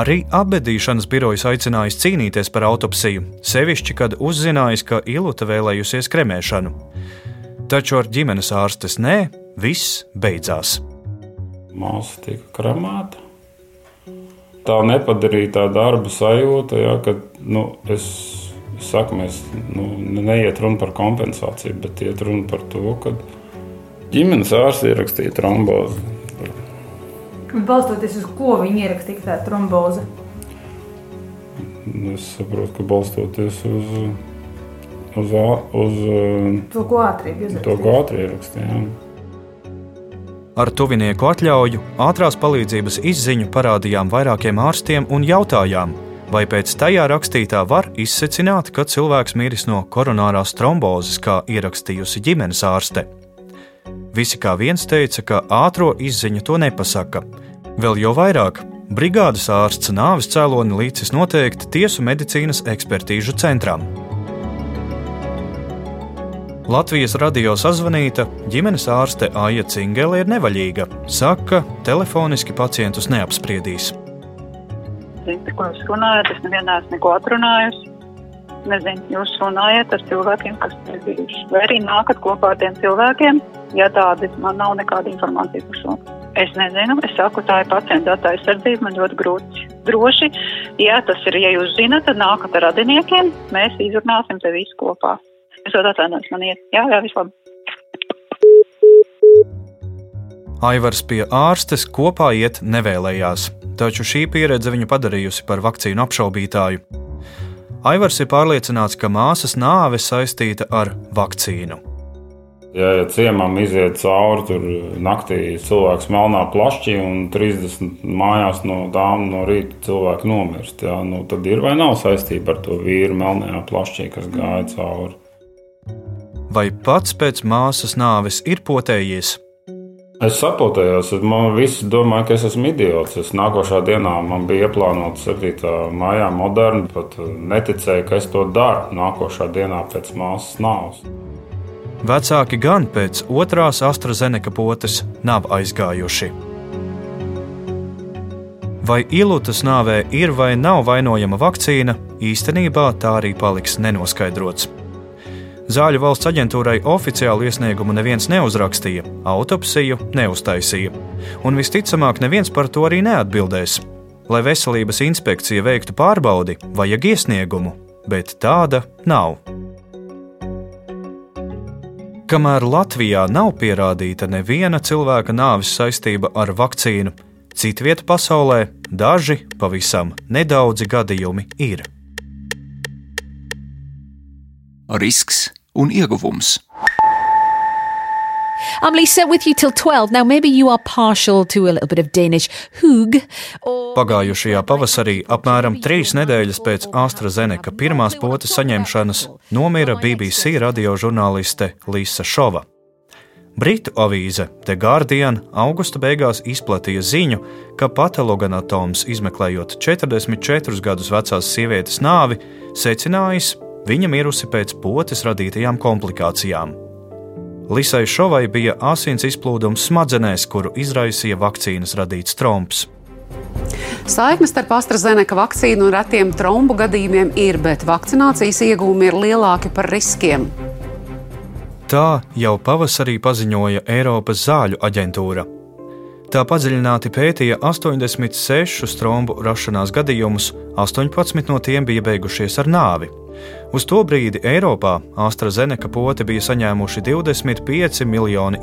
Arī 0.00 0.20
apbedīšanas 0.32 1.10
birojas 1.10 1.44
aicinājis 1.50 2.00
cīnīties 2.00 2.48
par 2.54 2.64
autopsiju, 2.70 3.26
sevišķi, 3.44 4.00
kad 4.00 4.16
uzzinājis, 4.16 4.86
ka 4.86 5.04
Ilūta 5.04 5.48
vēlējusies 5.50 6.08
kremēšanu. 6.08 6.72
Taču 7.68 8.00
ar 8.00 8.08
ģimenes 8.08 8.54
ārstes 8.56 8.96
nē, 9.02 9.26
viss 9.60 10.06
beidzās. 10.16 10.78
Māsa 11.76 12.22
tika 12.24 12.48
kremēta 12.56 13.29
tā 14.66 14.76
nepadarītā 14.86 15.66
darba 15.74 16.12
sajūta, 16.12 16.78
ja, 16.80 16.94
ka 17.04 17.16
nu, 17.40 17.66
es 17.90 18.06
saku, 18.84 19.18
mēs 19.20 19.40
nu, 19.74 19.86
neiet 20.20 20.60
runa 20.62 20.80
par 20.80 20.94
kompensāciju, 20.96 21.76
bet 21.82 22.00
iet 22.04 22.22
runa 22.24 22.46
par 22.50 22.64
to, 22.72 22.94
ka 23.02 23.14
ģimenes 24.14 24.52
ārsts 24.56 24.88
ierakstīja 24.88 25.34
trombozi. 25.36 26.00
Balstoties 27.50 28.20
uz 28.20 28.26
ko 28.38 28.60
viņi 28.60 28.84
ierakstīja 28.86 29.24
tā 29.26 29.38
tromboze? 29.46 30.04
Es 32.14 32.26
saprotu, 32.36 32.72
ka 32.76 32.86
balstoties 32.86 33.62
uz, 33.66 33.94
uz, 35.18 35.32
uz 35.74 35.96
to, 36.70 36.84
ko 36.86 37.96
ātri 37.98 38.26
ierakstīja. 38.28 38.82
Ar 40.60 40.68
tuvinieku 40.76 41.24
atļauju 41.24 41.78
ātrās 42.04 42.34
palīdzības 42.36 42.98
izziņu 43.06 43.46
parādījām 43.54 44.10
vairākiem 44.12 44.58
ārstiem 44.60 45.06
un 45.08 45.22
jautājām, 45.24 45.94
vai 46.34 46.42
pēc 46.50 46.74
tajā 46.82 47.06
rakstītā 47.08 47.62
var 47.70 47.88
izsecināt, 47.96 48.68
ka 48.74 48.84
cilvēks 48.84 49.38
miris 49.40 49.64
no 49.70 49.80
koronārās 49.94 50.52
trombozes, 50.58 51.16
kā 51.24 51.38
ierakstījusi 51.48 52.20
ģimenes 52.26 52.60
ārste. 52.68 53.06
Visi 54.12 54.36
kā 54.42 54.52
viens 54.60 54.84
teica, 54.90 55.24
ka 55.24 55.40
ātrā 55.62 55.94
izziņa 55.96 56.44
to 56.44 56.60
nepasaka. 56.60 57.24
Vēl 57.80 58.02
jau 58.04 58.12
vairāk, 58.20 58.60
brigādes 58.92 59.48
ārsts 59.54 59.94
nāves 59.96 60.28
cēloni 60.34 60.76
līdzis 60.82 61.14
noteikti 61.16 61.72
tiesu 61.78 62.04
medicīnas 62.04 62.66
ekspertīžu 62.68 63.38
centram. 63.40 63.86
Latvijas 66.70 67.16
radio 67.18 67.56
sazvanīta 67.58 68.28
ģimenes 68.52 68.84
ārste 68.94 69.26
Aija 69.34 69.64
Cingele 69.66 70.20
ir 70.20 70.28
nevaļīga. 70.30 70.84
Saka, 71.10 71.64
telefoniski 71.82 72.54
pacientus 72.54 73.08
neapspriedīs. 73.10 73.88
Zinu, 75.24 75.54
ko 75.58 75.66
jūs 75.66 75.80
runājat, 75.88 76.28
es 76.30 76.44
nevienā 76.44 76.76
esmu 76.78 76.94
neko 76.94 77.10
atrunājusi. 77.16 77.90
Nezinu, 78.70 79.02
jūs 79.16 79.32
runājat 79.40 79.96
ar 79.96 80.04
cilvēkiem, 80.12 80.60
kas 80.62 80.76
ir 80.92 81.00
bijuši. 81.08 81.42
Vai 81.50 81.64
arī 81.66 81.80
nākat 81.82 82.20
kopā 82.22 82.52
ar 82.54 82.60
tiem 82.60 82.76
cilvēkiem, 82.78 83.40
ja 83.80 83.88
tādi 83.96 84.30
man 84.44 84.60
nav 84.62 84.76
nekāda 84.78 85.10
informācija 85.10 85.66
par 85.66 85.80
šo. 85.80 85.96
Es 86.38 86.54
nezinu, 86.54 87.00
es 87.02 87.16
saku, 87.18 87.42
tā 87.50 87.64
ir 87.64 87.72
pacienta 87.72 88.12
datu 88.12 88.30
aizsardzība, 88.30 88.84
man 88.86 89.00
ļoti 89.00 89.18
grūti. 89.18 89.66
Droši, 89.90 90.30
ja 90.86 91.02
tas 91.10 91.26
ir, 91.32 91.40
ja 91.42 91.50
jūs 91.56 91.74
zinat, 91.80 92.06
tad 92.06 92.22
nākat 92.22 92.54
ar 92.60 92.68
radiniekiem, 92.68 93.34
mēs 93.50 93.74
izrunāsim 93.88 94.38
te 94.38 94.54
visu 94.54 94.78
kopā. 94.78 95.16
Es 95.70 95.76
varu 95.78 95.92
atvainot, 95.92 96.24
man 96.34 96.42
iet. 96.42 96.58
Jā, 96.74 96.82
jā, 96.90 96.98
vislabāk. 97.04 97.30
Aivars 100.66 100.98
pie 101.06 101.20
ārstes 101.30 101.84
kopā 101.86 102.32
iet 102.34 102.58
nevēlējās, 102.60 103.44
taču 103.78 104.02
šī 104.04 104.24
pieredze 104.34 104.72
viņu 104.74 104.88
padarījusi 104.90 105.44
par 105.46 105.62
vakcīnu 105.62 106.02
apšaubītāju. 106.02 106.82
Aivars 107.86 108.18
ir 108.18 108.28
pārliecināts, 108.34 108.98
ka 108.98 109.08
māsas 109.14 109.54
nāve 109.54 110.02
saistīta 110.02 110.66
ar 110.74 110.90
vakcīnu. 111.16 111.78
Ja, 112.74 112.90
ja 112.98 113.06
ciemam 113.14 113.54
iziet 113.62 114.02
cauri 114.02 114.44
tur 114.50 114.66
naktī 115.06 115.54
cilvēks 115.62 116.10
melnā 116.10 116.44
plašķī 116.50 116.98
un 116.98 117.24
30 117.30 118.02
mājās 118.02 118.66
no 118.66 118.82
dāmas 118.90 119.30
no 119.30 119.46
rīta 119.46 119.78
cilvēki 119.86 120.34
nomirst, 120.34 120.82
jā, 120.82 120.98
nu, 121.06 121.22
tad 121.30 121.46
ir 121.46 121.62
vai 121.62 121.78
nav 121.78 121.94
saistība 122.02 122.56
ar 122.58 122.62
to 122.66 122.82
vīru 122.82 123.22
melnajā 123.22 123.64
plašķī, 123.70 124.12
kas 124.18 124.30
gāja 124.34 124.68
cauri 124.74 125.14
vai 126.50 126.70
pats 126.70 127.14
pēc 127.14 127.44
māsas 127.46 127.96
nāves 128.00 128.42
ir 128.46 128.62
potējies. 128.66 129.38
Es 130.20 130.36
sapotējos, 130.36 131.14
man 131.24 131.54
visi 131.56 131.86
domāja, 131.88 132.26
ka 132.28 132.34
es 132.36 132.42
esmu 132.50 132.74
idiots. 132.74 133.16
Es 133.22 133.30
nākošā 133.32 133.78
dienā 133.86 134.18
man 134.26 134.44
bija 134.50 134.68
ieplānota 134.68 135.32
7. 135.32 135.70
maijā 135.96 136.26
moderna, 136.34 136.84
pat 136.92 137.16
neticēju, 137.24 138.04
ka 138.04 138.18
es 138.18 138.28
to 138.28 138.44
daru 138.52 138.92
nākošā 138.98 139.48
dienā 139.54 139.80
pēc 139.88 140.12
māsas 140.20 140.60
nāves. 140.60 141.00
Vecāki 142.04 142.58
gan 142.60 142.84
pēc 142.88 143.22
otrās 143.28 143.80
AstraZeneca 143.84 144.52
potes 144.52 145.00
nav 145.24 145.48
aizgājuši. 145.56 146.28
Vai 148.90 149.00
ilūtas 149.08 149.64
nāvē 149.64 150.02
ir 150.16 150.34
vai 150.36 150.52
nav 150.56 150.84
vainojama 150.88 151.40
vakcīna, 151.40 151.96
īstenībā 152.20 152.90
tā 153.00 153.16
arī 153.22 153.32
paliks 153.40 153.78
nenoskaidrots. 153.80 154.68
Zāļu 155.70 156.00
valsts 156.02 156.26
aģentūrai 156.26 156.80
oficiālu 156.88 157.44
iesniegumu 157.46 157.94
neviens 157.94 158.26
neuzrakstīja, 158.32 159.04
autopsiju 159.28 160.00
neuztaisīja, 160.18 160.90
un 161.46 161.58
visticamāk 161.60 162.18
neviens 162.24 162.50
par 162.50 162.66
to 162.74 162.88
arī 162.88 162.98
neatbildēs. 163.06 163.76
Lai 164.30 164.40
veselības 164.42 164.98
inspekcija 165.06 165.62
veiktu 165.62 165.94
pārbaudi, 165.94 166.56
vajag 166.74 167.06
iesniegumu, 167.12 167.74
bet 168.10 168.34
tāda 168.42 168.82
nav. 169.06 169.36
Kamēr 172.30 172.66
Latvijā 172.66 173.28
nav 173.30 173.52
pierādīta 173.62 174.26
neviena 174.30 174.82
cilvēka 174.82 175.34
nāves 175.34 175.70
saistība 175.78 176.32
ar 176.34 176.50
vakcīnu, 176.50 177.14
citvietā 177.54 178.08
pasaulē 178.10 178.64
daži 178.90 179.44
pavisam 179.58 180.16
nedaudzi 180.26 180.90
gadījumi 180.90 181.46
ir. 181.62 181.86
Risks 184.90 185.46
un 185.74 185.90
ieguvums. 185.90 186.58
I'm 188.82 188.94
Lisa 188.94 189.26
with 189.26 189.46
you 189.46 189.54
till 189.54 189.70
12. 189.70 190.10
Now, 190.10 190.24
maybe 190.24 190.48
you 190.48 190.68
are 190.68 190.78
partial 190.84 191.44
to 191.46 191.68
a 191.68 191.72
little 191.72 191.88
bit 191.88 191.98
of 191.98 192.12
Danish 192.12 192.48
hug. 192.80 193.16
Or... 193.62 193.94
Pagājušajā 193.96 194.62
pavasarī, 194.68 195.16
apmēram 195.28 195.80
trīs 195.84 196.14
nedēļas 196.16 196.60
pēc 196.64 196.88
AstraZeneca 196.96 197.72
pirmās 197.76 198.16
potes 198.20 198.54
saņemšanas, 198.56 199.24
nomira 199.56 199.96
BBC 200.00 200.56
radiožurnāliste 200.60 201.74
Lisa 201.88 202.24
Šova. 202.24 202.64
Britu 203.60 203.92
avīze 203.98 204.46
The 204.64 204.76
Guardian 204.80 205.40
augusta 205.52 206.00
beigās 206.00 206.40
izplatīja 206.48 207.02
ziņu, 207.04 207.40
ka 207.76 207.90
patologanatoms, 207.92 209.04
izmeklējot 209.10 209.76
44 209.82 210.80
gadus 210.84 211.10
vecās 211.12 211.50
sievietes 211.56 212.00
nāvi, 212.04 212.38
secinājis, 212.78 213.56
Viņa 213.88 214.08
mirusi 214.12 214.48
pēc 214.50 214.76
potes 214.82 215.24
radītajām 215.24 215.78
komplikācijām. 215.80 216.76
Lisai 217.70 218.02
Šovai 218.06 218.48
bija 218.50 218.74
asins 218.82 219.24
izplūdums 219.24 219.84
smadzenēs, 219.88 220.48
kuru 220.50 220.72
izraisīja 220.74 221.38
vakcīnas 221.38 221.94
radīts 221.98 222.34
tromps. 222.34 222.88
Saikne 224.10 224.48
starp 224.50 224.72
AstraZeneca 224.74 225.36
vakcīnu 225.38 225.86
un 225.86 225.94
retiem 225.94 226.32
trombu 226.34 226.74
gadījumiem 226.80 227.30
ir, 227.38 227.60
bet 227.62 227.84
vakcinācijas 227.86 228.58
iegūmi 228.66 229.06
ir 229.06 229.18
lielāki 229.22 229.70
par 229.74 229.86
riskiem. 229.92 230.48
Tā 231.90 232.20
jau 232.38 232.56
pavasarī 232.58 233.16
paziņoja 233.22 233.84
Eiropas 233.90 234.44
zāļu 234.46 234.78
aģentūra. 234.86 235.46
Tā 236.30 236.44
padziļināti 236.46 237.10
pētīja 237.10 237.56
86 237.66 238.98
trombu 238.98 239.40
rašanās 239.42 239.90
gadījumus, 239.94 240.52
18 240.78 241.50
no 241.50 241.58
tiem 241.58 241.86
bija 241.86 242.04
beigušies 242.06 242.60
ar 242.62 242.70
nāvi. 242.70 243.10
Uz 243.72 243.86
to 243.86 244.02
brīdi 244.04 244.40
Eiropā 244.46 244.98
AstraZeneca 245.26 245.88
pote 245.92 246.24
bija 246.26 246.42
saņēmuši 246.48 247.02
25 247.06 248.04
miljoni 248.08 248.60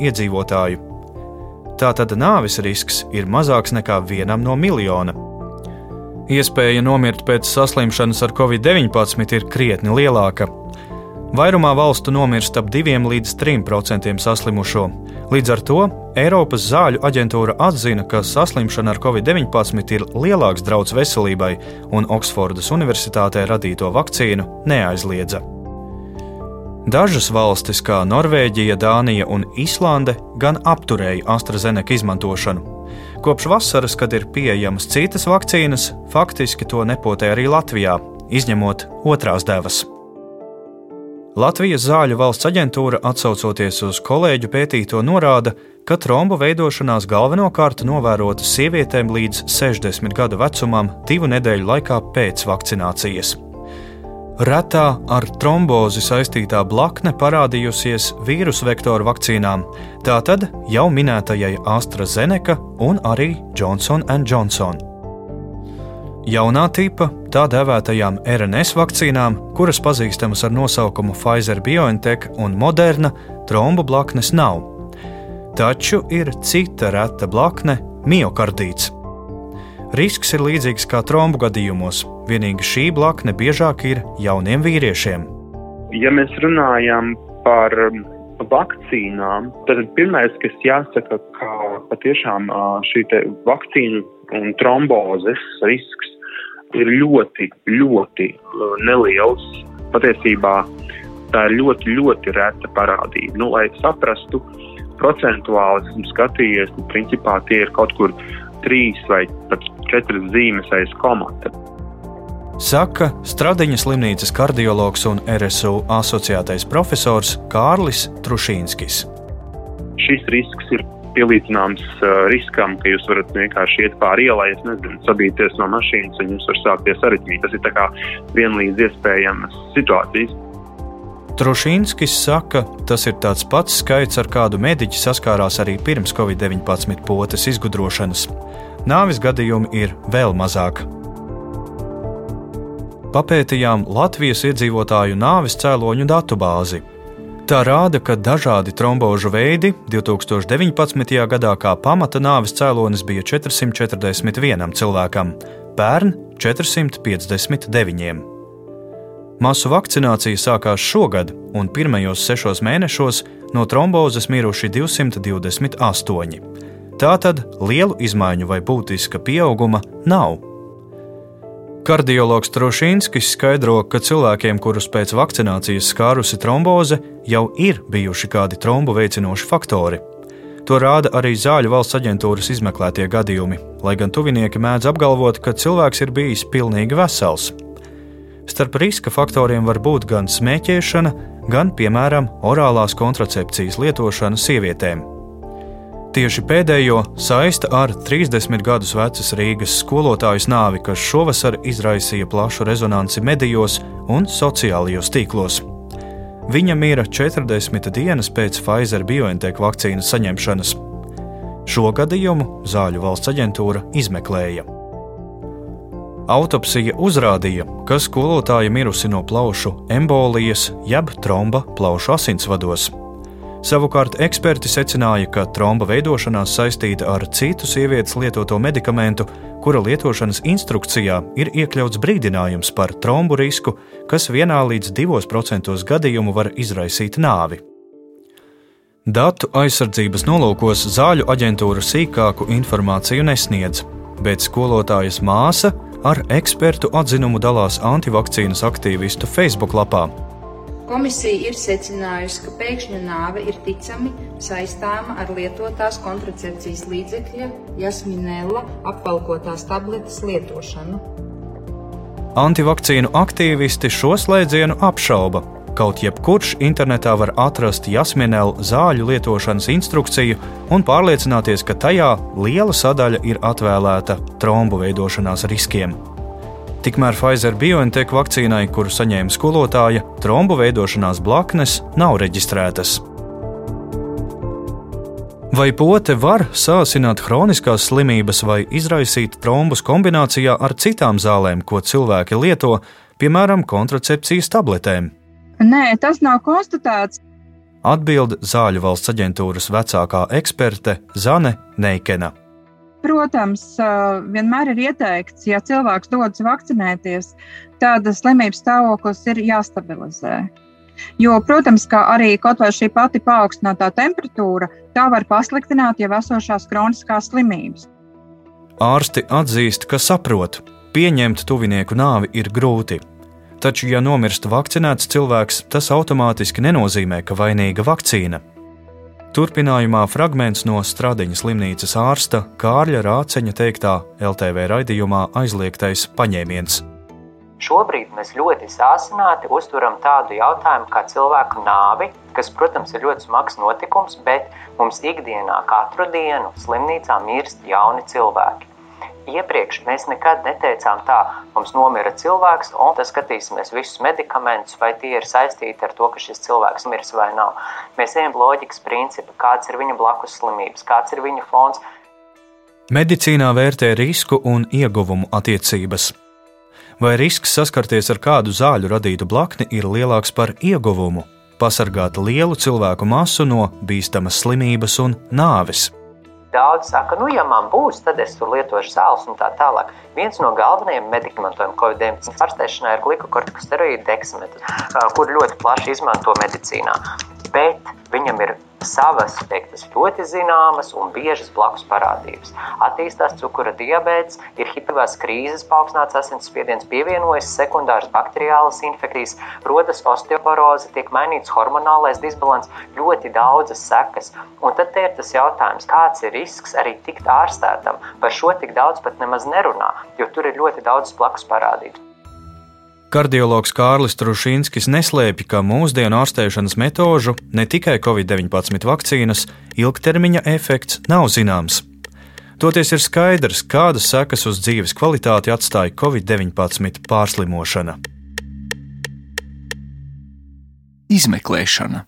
Iespēja 6.27 6.81
nomirt 6.83 7.21
pēc 7.27 7.47
saslimšanas 7.47 8.19
ar 8.25 8.33
covid-19 8.35 9.35
ir 9.37 9.45
krietni 9.51 9.93
lielāka. 9.95 10.49
Vairumā 11.37 11.71
valstu 11.75 12.11
nomirst 12.11 12.57
ap 12.59 12.67
2 12.73 12.97
līdz 13.11 13.35
3% 13.39 14.17
saslimušo. 14.23 14.89
Līdz 15.31 15.53
ar 15.55 15.63
to 15.69 15.79
Eiropas 16.17 16.63
zāļu 16.71 17.03
aģentūra 17.05 17.53
atzina, 17.61 18.01
ka 18.09 18.23
saslimšana 18.25 18.95
ar 18.95 18.99
covid-19 19.03 19.93
ir 19.93 20.05
lielāks 20.17 20.63
draudz 20.65 20.95
veselībai, 20.97 21.51
un 21.93 22.07
Oksfordas 22.09 22.71
Universitātē 22.73 23.45
radīto 23.45 23.91
vakcīnu 23.93 24.47
neaizliedza. 24.65 25.43
Dažas 26.87 27.27
valstis, 27.35 27.83
kā 27.83 27.99
Norvēģija, 28.07 28.79
Dānija 28.81 29.27
un 29.27 29.45
Islande, 29.59 30.15
gan 30.41 30.57
apturēja 30.65 31.27
AstraZeneca 31.35 31.93
izmantošanu, 31.93 32.77
Kopš 33.21 33.45
vasaras, 33.51 33.95
kad 33.99 34.13
ir 34.13 34.27
pieejamas 34.33 34.87
citas 34.87 35.27
vakcīnas, 35.27 35.89
faktiski 36.13 36.67
to 36.69 36.85
nepotē 36.87 37.33
arī 37.33 37.49
Latvijā, 37.51 37.97
izņemot 38.29 38.87
otrās 39.05 39.45
devas. 39.47 39.83
Latvijas 41.37 41.83
zāļu 41.85 42.15
valsts 42.17 42.47
aģentūra, 42.49 42.97
atsaucoties 43.05 43.83
uz 43.85 43.99
kolēģu 44.01 44.49
pētīto, 44.49 45.03
norāda, 45.05 45.51
ka 45.85 45.93
trombu 46.01 46.39
veidošanās 46.41 47.05
galvenokārt 47.09 47.83
novērota 47.85 48.41
sievietēm 48.41 49.11
līdz 49.13 49.43
60 49.45 50.17
gadu 50.17 50.39
vecumam, 50.41 50.89
divu 51.05 51.29
nedēļu 51.29 51.69
laikā 51.69 51.99
pēc 52.15 52.41
vakcinācijas. 52.49 53.35
Retā 54.49 54.87
ar 55.13 55.29
trombozi 55.37 56.01
saistītā 56.01 56.63
blakne 56.65 57.13
parādījusies 57.21 58.15
vīrusu 58.25 58.71
vektoru 58.71 59.05
vakcīnām, 59.05 59.69
tātad 60.09 60.49
jau 60.73 60.89
minētajai 60.89 61.53
AstraZeneca 61.77 62.57
un 62.81 62.97
arī 63.05 63.35
Johnson 63.53 64.05
Johnson. 64.25 64.86
Jaunā 66.27 66.65
tipa, 66.75 67.05
tā 67.31 67.45
dēvētajām 67.47 68.17
RNS 68.27 68.73
vakcīnām, 68.75 69.37
kuras 69.55 69.77
pazīstamas 69.79 70.41
ar 70.43 70.51
nosaukumu 70.51 71.13
Pfizer, 71.15 71.61
BioNTech 71.63 72.33
un 72.43 72.57
Moderna, 72.59 73.13
trombu 73.47 73.85
blaknes 73.87 74.33
nav. 74.35 74.59
Taču 75.55 76.01
ir 76.11 76.33
cita 76.43 76.89
reta 76.91 77.29
blakne- 77.31 77.77
miocardīts. 78.11 78.91
Risks 79.95 80.33
ir 80.35 80.43
līdzīgs 80.43 80.83
kā 80.91 80.99
trombu 80.99 81.39
gadījumos, 81.45 82.03
vienīgi 82.27 82.67
šī 82.73 82.85
blakne 82.91 83.31
biežāk 83.31 83.85
ir 83.85 84.03
jauniem 84.19 84.59
vīriešiem. 84.67 85.23
Ja 85.95 86.11
mēs 86.11 86.35
runājam 86.43 87.15
par 87.45 87.71
vakcīnām, 88.51 89.47
tad 89.65 89.95
pirmais, 89.95 90.35
kas 90.43 90.51
jāsaka, 90.59 91.23
ka 91.39 91.49
patiešām 91.87 92.51
šī 92.83 93.07
vakcīnu 93.47 94.03
un 94.35 94.53
trombozes 94.59 95.39
risks 95.63 96.16
ir 96.75 96.91
ļoti, 97.01 97.49
ļoti 97.71 98.31
neliels. 98.87 99.45
Patiesībā 99.93 100.55
tā 101.33 101.45
ir 101.47 101.57
ļoti, 101.61 101.95
ļoti 101.99 102.33
reta 102.35 102.71
parādība. 102.75 103.39
Nu, 103.39 103.51
lai 103.55 103.67
saprastu, 103.79 104.41
procentuāli 104.99 105.85
esmu 105.91 106.11
skatījies, 106.11 106.73
nu, 106.77 106.87
principā 106.91 107.37
tie 107.47 107.63
ir 107.65 107.71
kaut 107.77 107.93
kur 107.99 108.13
trīs 108.65 108.99
vai 109.11 109.23
pat 109.51 109.63
četras 109.91 110.27
zīmes 110.33 110.69
aiz 110.75 110.91
komata. 111.03 111.53
Saka 112.57 113.11
Stradiņas 113.27 113.83
slimnīcas 113.85 114.31
kardiologs 114.33 115.03
un 115.05 115.19
RSU 115.29 115.83
asociētais 115.93 116.65
profesors 116.65 117.35
Kārlis 117.53 118.07
Trušīnskis. 118.25 119.03
Šis 120.01 120.25
risks 120.33 120.73
ir 120.73 120.81
pielīdzināms 121.17 121.83
uh, 121.99 122.25
riskam, 122.31 122.77
ka 122.81 122.93
jūs 122.93 123.07
varat 123.09 123.33
vienkārši 123.35 123.87
iet 123.87 123.99
pāri 124.01 124.29
ielai, 124.29 124.51
nezinu, 124.63 124.99
sabīties 125.09 125.57
no 125.59 125.69
mašīnas 125.73 126.21
un 126.23 126.35
jums 126.35 126.49
var 126.51 126.61
sākties 126.63 127.07
aritmija. 127.09 127.43
Tas 127.45 127.57
ir 127.57 127.63
tā 127.65 127.73
kā 127.75 127.87
vienlīdz 128.37 128.85
iespējamas 128.87 129.57
situācijas. 129.75 130.35
Trušīnskis 131.37 132.13
saka, 132.17 132.63
tas 132.89 133.03
ir 133.05 133.19
tāds 133.21 133.43
pats 133.45 133.75
skaits, 133.83 134.17
ar 134.17 134.29
kādu 134.33 134.57
mediķi 134.61 134.97
saskārās 134.97 135.59
arī 135.61 135.75
pirms 135.77 136.15
Covid-19 136.17 137.03
potes 137.05 137.45
izgudrošanas 137.51 138.25
nāvis 138.87 139.19
gadījumi 139.21 139.69
ir 139.75 139.93
vēl 140.13 140.33
mazāk. 140.37 140.81
Papētījām 143.13 143.85
Latvijas 143.97 144.43
iedzīvotāju 144.49 145.17
nāvis 145.19 145.57
cēloņu 145.61 146.07
datubāzi. 146.09 146.81
Tā 147.47 147.61
rāda, 147.63 148.01
ka 148.03 148.17
dažādi 148.19 148.73
trombožu 148.75 149.29
veidi 149.31 149.69
2019. 149.87 151.13
gadā 151.31 151.53
kā 151.55 151.71
pamata 151.79 152.19
nāvis 152.19 152.51
cēlonis 152.57 153.05
bija 153.07 153.23
441 153.23 154.73
cilvēkam, 154.75 155.31
pērn 155.77 156.11
459. 156.43 158.19
Masu 159.39 159.71
vakcinācija 159.71 160.41
sākās 160.43 160.83
šogad, 160.83 161.31
un 161.55 161.71
pirmajos 161.71 162.25
sešos 162.27 162.59
mēnešos 162.67 163.23
no 163.55 163.63
trombozes 163.63 164.27
miruši 164.27 164.67
228. 164.81 166.43
Tātad 166.99 167.45
lielu 167.63 167.95
izmaiņu 167.95 168.51
vai 168.51 168.59
būtiska 168.59 169.23
pieauguma 169.23 169.79
nav. 170.03 170.41
Kardiologs 171.87 172.49
Trošinskis 172.51 173.29
skaidro, 173.31 173.77
ka 173.87 174.01
cilvēkiem, 174.03 174.57
kurus 174.59 174.89
pēc 174.91 175.13
vakcinācijas 175.15 175.87
skārusi 175.93 176.35
tromboze, 176.43 176.97
jau 177.23 177.45
ir 177.63 177.79
bijuši 177.87 178.27
kādi 178.33 178.59
trombu 178.59 178.91
veicinoši 178.97 179.47
faktori. 179.47 180.01
To 180.67 180.81
rāda 180.83 181.13
arī 181.15 181.31
zāļu 181.39 181.71
valsts 181.71 181.95
aģentūras 181.95 182.51
izmeklētie 182.57 183.07
gadījumi, 183.07 183.61
lai 183.87 183.95
gan 183.95 184.11
tuvinieki 184.11 184.59
mēdz 184.59 184.91
apgalvot, 184.91 185.39
ka 185.39 185.55
cilvēks 185.55 186.03
ir 186.03 186.11
bijis 186.11 186.43
pilnīgi 186.51 186.99
vesels. 186.99 187.53
Starp 188.51 188.75
riska 188.83 189.07
faktoriem 189.07 189.63
var 189.63 189.79
būt 189.79 190.11
gan 190.11 190.27
smēķēšana, 190.27 191.15
gan, 191.47 191.71
piemēram, 191.71 192.27
orālās 192.43 192.99
kontracepcijas 192.99 193.79
lietošana 193.79 194.35
sievietēm. 194.35 195.07
Tieši 196.15 196.41
pēdējo 196.47 197.01
saista 197.19 197.69
ar 197.75 197.91
30 197.91 198.63
gadus 198.65 198.93
vecas 198.97 199.33
Rīgas 199.37 199.75
skolotājas 199.81 200.47
nāvi, 200.49 200.79
kas 200.85 201.01
šovasar 201.03 201.59
izraisīja 201.67 202.27
plašu 202.31 202.65
rezonanci 202.67 203.21
medijos 203.21 203.79
un 204.07 204.25
sociālajos 204.31 205.11
tīklos. 205.13 205.59
Viņa 206.47 206.77
mira 206.79 207.03
40 207.03 207.91
dienas 207.91 208.31
pēc 208.31 208.61
Pfizer 208.63 209.03
BioNTech 209.03 209.59
vakcīnas 209.59 210.13
saņemšanas. 210.13 210.73
Šo 211.67 211.91
gadījumu 211.91 212.63
Zāļu 212.63 213.03
valsts 213.03 213.33
aģentūra 213.33 213.83
izmeklēja. 213.99 214.63
Autopsija 216.31 216.95
uzrādīja, 216.99 217.63
ka 217.87 217.99
skolotāja 218.03 218.71
mirusi 218.71 219.11
no 219.11 219.21
plaušu 219.27 219.73
embolijas 219.91 220.69
jeb 220.87 221.11
tromba 221.23 221.61
plaušu 221.75 222.15
asinsvados. 222.15 222.89
Savukārt 223.65 224.19
eksperti 224.21 224.69
secināja, 224.69 225.27
ka 225.33 225.45
tromba 225.53 225.87
veidošanās 225.89 226.53
saistīta 226.59 227.07
ar 227.09 227.25
citu 227.33 227.65
sievietes 227.67 228.15
lietoto 228.15 228.59
medikamentu, 228.61 229.25
kura 229.65 229.81
lietošanas 229.83 230.43
instrukcijā 230.45 231.17
ir 231.41 231.49
iekļauts 231.53 231.97
brīdinājums 232.03 232.69
par 232.77 232.93
trombu 233.01 233.39
risku, 233.39 233.73
kas 234.09 234.29
vienā 234.29 234.61
līdz 234.69 234.93
divos 234.93 235.25
procentos 235.25 235.83
gadījumu 235.87 236.35
var 236.37 236.51
izraisīt 236.55 237.17
nāvi. 237.17 237.59
Datu 239.07 239.49
aizsardzības 239.55 240.25
nolūkos 240.27 240.83
zāļu 240.91 241.25
aģentūra 241.31 241.81
sīkāku 241.81 242.49
informāciju 242.51 243.23
nesniedz, 243.23 243.85
bet 244.21 244.43
skolotājas 244.43 245.21
māsa 245.23 245.71
ar 246.03 246.21
ekspertu 246.29 246.91
atzinumu 246.93 247.39
dalās 247.39 247.79
antivakcīnas 247.79 248.65
aktīvistu 248.67 249.29
Facebook 249.31 249.73
lapā. 249.73 250.09
Komisija 250.87 251.49
ir 251.49 251.55
secinājusi, 251.59 252.45
ka 252.45 252.51
pēkšņa 252.61 252.99
nāve 253.03 253.41
ir 253.43 253.57
ticami 253.65 254.13
saistāma 254.39 255.17
ar 255.19 255.33
lietotās 255.35 255.97
kontracepcijas 255.99 256.85
līdzekļa 256.87 257.49
jasminēla 257.81 258.63
apvalkotās 258.93 259.67
tabletes 259.67 260.21
lietošanu. 260.23 261.01
Antivakcīnu 262.39 263.11
aktīvisti 263.19 263.91
šo 263.91 264.15
slēdzienu 264.15 264.79
apšauba. 264.87 265.43
Kaut 265.77 265.99
jebkurš 266.05 266.55
internetā 266.63 267.17
var 267.19 267.35
atrast 267.35 267.89
jasminēlu 267.91 268.63
zāļu 268.63 269.11
lietošanas 269.11 269.67
instrukciju 269.73 270.39
un 270.71 270.87
pārliecināties, 270.87 271.67
ka 271.67 271.75
tajā 271.75 272.13
liela 272.39 272.73
sadaļa 272.73 273.25
ir 273.27 273.43
atvēlēta 273.43 274.21
trombu 274.39 274.79
veidošanās 274.85 275.45
riskiem. 275.51 275.99
Tikmēr 276.87 277.17
Pfizer 277.19 277.51
BioNTech 277.59 278.13
vakcīnai, 278.15 278.61
kuru 278.71 278.87
saņēma 278.87 279.33
skolotāja, 279.33 280.05
trombu 280.23 280.55
veidošanās 280.55 281.17
blaknes 281.19 281.81
nav 281.99 282.15
reģistrētas. 282.21 282.93
Vai 285.51 285.67
pote 285.75 286.15
var 286.15 286.45
sācināt 286.55 287.25
chroniskās 287.25 287.89
slimības 287.89 288.39
vai 288.47 288.61
izraisīt 288.71 289.35
trombus 289.43 289.83
kombinācijā 289.83 290.55
ar 290.55 290.77
citām 290.79 291.19
zālēm, 291.19 291.65
ko 291.67 291.83
cilvēki 291.83 292.39
lieto, 292.39 292.77
piemēram, 293.19 293.67
kontracepcijas 293.67 294.47
tabletēm? 294.55 295.11
Nē, 295.59 295.85
tas 295.99 296.23
nav 296.23 296.39
konstatēts. 296.47 297.19
Atbild 297.83 298.39
Zāļu 298.39 298.87
valsts 298.87 299.11
aģentūras 299.11 299.73
vecākā 299.75 300.29
eksperte 300.39 301.01
Zane 301.19 301.57
Neikena. 301.75 302.31
Protams, 303.07 303.63
vienmēr 304.35 304.73
ir 304.73 304.83
ieteikts, 304.89 305.47
ja 305.47 305.61
cilvēks 305.63 306.11
dodas 306.11 306.43
vakcinēties, 306.43 307.33
tad 307.81 308.07
slimības 308.11 308.59
stāvoklis 308.63 309.23
ir 309.31 309.39
jāstabilizē. 309.47 310.39
Jo, 311.21 311.37
protams, 311.45 311.85
ka 311.89 312.01
arī 312.15 312.33
kaut 312.41 312.59
vai 312.59 312.71
šī 312.73 312.89
pati 312.93 313.21
paaugstinātā 313.23 313.91
temperatūra, 313.95 314.67
tā 314.97 315.05
var 315.13 315.27
pasliktināt 315.29 316.01
jau 316.01 316.09
esošās 316.17 316.65
kroniskās 316.71 317.29
slimības. 317.31 317.85
Ārsti 318.81 319.23
atzīst, 319.29 319.87
ka 319.89 320.01
saprot, 320.01 320.59
pieņemt 320.97 321.45
tuvinieku 321.49 321.97
nāvi 321.97 322.33
ir 322.37 322.49
grūti. 322.53 322.99
Taču, 323.61 323.87
ja 323.89 324.01
nomirst 324.01 324.45
vakcinēts 324.49 325.09
cilvēks, 325.13 325.63
tas 325.73 325.89
automātiski 325.93 326.65
nenozīmē, 326.65 327.23
ka 327.25 327.37
vainīga 327.37 327.85
vakcīna. 327.85 328.41
Turpinājumā 329.37 329.99
fragments 330.09 330.63
no 330.65 330.79
Stradiņas 330.81 331.43
slimnīcas 331.43 331.91
ārsta 332.01 332.39
Kārļa 332.57 333.03
Rāceņa 333.05 333.51
teiktā 333.59 333.91
LTV 334.17 334.63
raidījumā 334.71 335.19
aizliegtais 335.37 336.07
paņēmiens. 336.17 336.79
Šobrīd 337.61 338.15
mēs 338.17 338.31
ļoti 338.33 338.65
sāsināti 338.73 339.51
uztveram 339.53 339.99
tādu 340.01 340.39
jautājumu 340.39 340.89
kā 340.89 341.03
cilvēku 341.13 341.61
nāvi, 341.67 342.07
kas, 342.33 342.49
protams, 342.49 342.95
ir 342.97 343.05
ļoti 343.05 343.27
smags 343.27 343.61
notikums, 343.61 344.17
bet 344.25 344.49
mums 344.81 345.03
ikdienā 345.05 345.59
katru 345.69 346.09
dienu 346.17 346.49
slimnīcā 346.65 347.19
mirst 347.29 347.61
jauni 347.69 348.01
cilvēki. 348.09 348.65
Iepriekš 349.27 349.81
mēs 349.83 350.05
nekad 350.07 350.45
neteicām 350.47 351.01
tā, 351.07 351.17
mums 351.55 351.73
nomira 351.75 352.13
cilvēks, 352.15 352.71
un 352.79 352.93
tad 352.95 353.09
skatīsimies 353.09 353.73
visus 353.75 353.99
medikamentus, 354.03 354.77
vai 354.79 354.93
tie 355.01 355.17
ir 355.17 355.27
saistīti 355.27 355.83
ar 355.83 355.91
to, 355.97 356.07
ka 356.13 356.21
šis 356.23 356.39
cilvēks 356.45 356.87
mirs 356.87 357.11
vai 357.17 357.33
nav. 357.35 357.57
Mēs 357.99 358.15
ejam 358.15 358.37
loģikas 358.39 358.79
principu, 358.85 359.35
kāds 359.41 359.67
ir 359.67 359.79
viņa 359.81 359.97
blakus 359.99 360.37
slimības, 360.39 360.87
kāds 360.87 361.11
ir 361.11 361.23
viņa 361.25 361.43
fons. 361.51 361.81
Medicīnā 362.95 363.51
vērtē 363.51 363.91
risku 363.99 364.39
un 364.47 364.63
ieguvumu 364.71 365.27
attiecības. 365.35 366.13
Vai 367.03 367.17
risks 367.19 367.51
saskarties 367.59 368.07
ar 368.09 368.23
kādu 368.23 368.55
zāļu 368.55 368.87
radītu 368.95 369.27
blakni 369.27 369.67
ir 369.75 369.85
lielāks 369.91 370.31
par 370.31 370.55
ieguvumu? 370.63 371.27
Pasargāt 371.59 372.15
lielu 372.21 372.55
cilvēku 372.55 373.05
masu 373.05 373.43
no 373.43 373.67
bīstamas 373.83 374.39
slimības 374.39 374.99
un 375.03 375.19
nāves. 375.35 375.89
Daudz 376.57 376.89
saka, 376.89 377.15
nu, 377.21 377.27
ja 377.29 377.43
man 377.45 377.67
būs, 377.69 377.99
tad 378.05 378.17
es 378.23 378.33
tur 378.39 378.49
lietošu 378.49 378.89
zāles 378.95 379.27
un 379.29 379.37
tā 379.37 379.51
tālāk. 379.59 379.91
Viens 380.17 380.39
no 380.41 380.49
galvenajiem 380.57 381.11
medikamentiem 381.13 381.75
COVID-19 381.77 382.41
ārstēšanā 382.45 382.95
ir 382.95 383.03
glikokortikosteroīdu 383.05 384.07
deksmetas, 384.07 384.63
kur 385.13 385.29
ļoti 385.37 385.59
plaši 385.61 385.93
izmanto 385.93 386.33
medicīnā. 386.41 386.95
Bet 387.53 387.93
viņam 388.15 388.41
ir 388.47 388.55
savas, 388.87 389.35
teiktas, 389.51 389.85
ļoti 389.93 390.25
zināmas 390.27 390.93
un 390.97 391.11
biežas 391.15 391.49
blakus 391.55 391.85
parādības. 391.89 392.53
Attīstās 392.85 393.35
cukura 393.41 393.73
diabetes, 393.79 394.39
ir 394.57 394.71
hipervās 394.73 395.17
krīzes, 395.21 395.65
paaugstināts 395.69 396.17
asinsspiediens, 396.21 396.87
pievienojas 396.91 397.51
sekundāras 397.59 398.09
bakteriālas 398.15 398.81
infekcijas, 398.87 399.37
rodas 399.67 400.03
osteoporoze, 400.07 400.91
tiek 400.95 401.11
mainīts 401.15 401.53
hormonālais 401.53 402.21
disbalans, 402.23 402.71
ļoti 402.97 403.33
daudzas 403.35 403.83
sekas. 403.91 404.33
Un 404.63 404.75
tad 404.79 404.95
ir 404.97 405.13
tas 405.19 405.35
jautājums, 405.35 405.89
kāds 405.91 406.25
ir 406.25 406.35
risks 406.37 406.75
arī 406.79 406.97
tikt 407.05 407.27
ārstētam. 407.29 408.01
Par 408.23 408.33
šo 408.33 408.55
tik 408.61 408.73
daudz 408.77 409.03
pat 409.05 409.19
nemaz 409.21 409.45
nerunā, 409.49 409.93
jo 410.21 410.31
tur 410.33 410.49
ir 410.49 410.59
ļoti 410.59 410.85
daudz 410.87 411.13
blakus 411.19 411.47
parādības. 411.47 412.06
Kardiologs 413.07 413.71
Kārlis 413.71 414.17
Trušinskis 414.19 414.89
neslēpj, 414.91 415.45
ka 415.47 415.61
mūsdienu 415.63 416.17
ārstēšanas 416.19 416.75
metožu, 416.75 417.37
ne 417.55 417.63
tikai 417.63 418.01
Covid-19 418.03 418.83
vakcīnas, 418.83 419.45
ilgtermiņa 419.79 420.41
efekts 420.51 420.99
nav 421.07 421.29
zināms. 421.31 421.85
Toties 422.59 422.91
ir 422.91 422.99
skaidrs, 422.99 423.61
kādas 423.63 424.09
sekas 424.11 424.43
uz 424.49 424.59
dzīves 424.59 424.91
kvalitāti 424.97 425.53
atstāja 425.53 425.93
Covid-19 425.95 426.99
pārslimošana. 427.07 427.95
Izmeklēšana. 431.07 432.03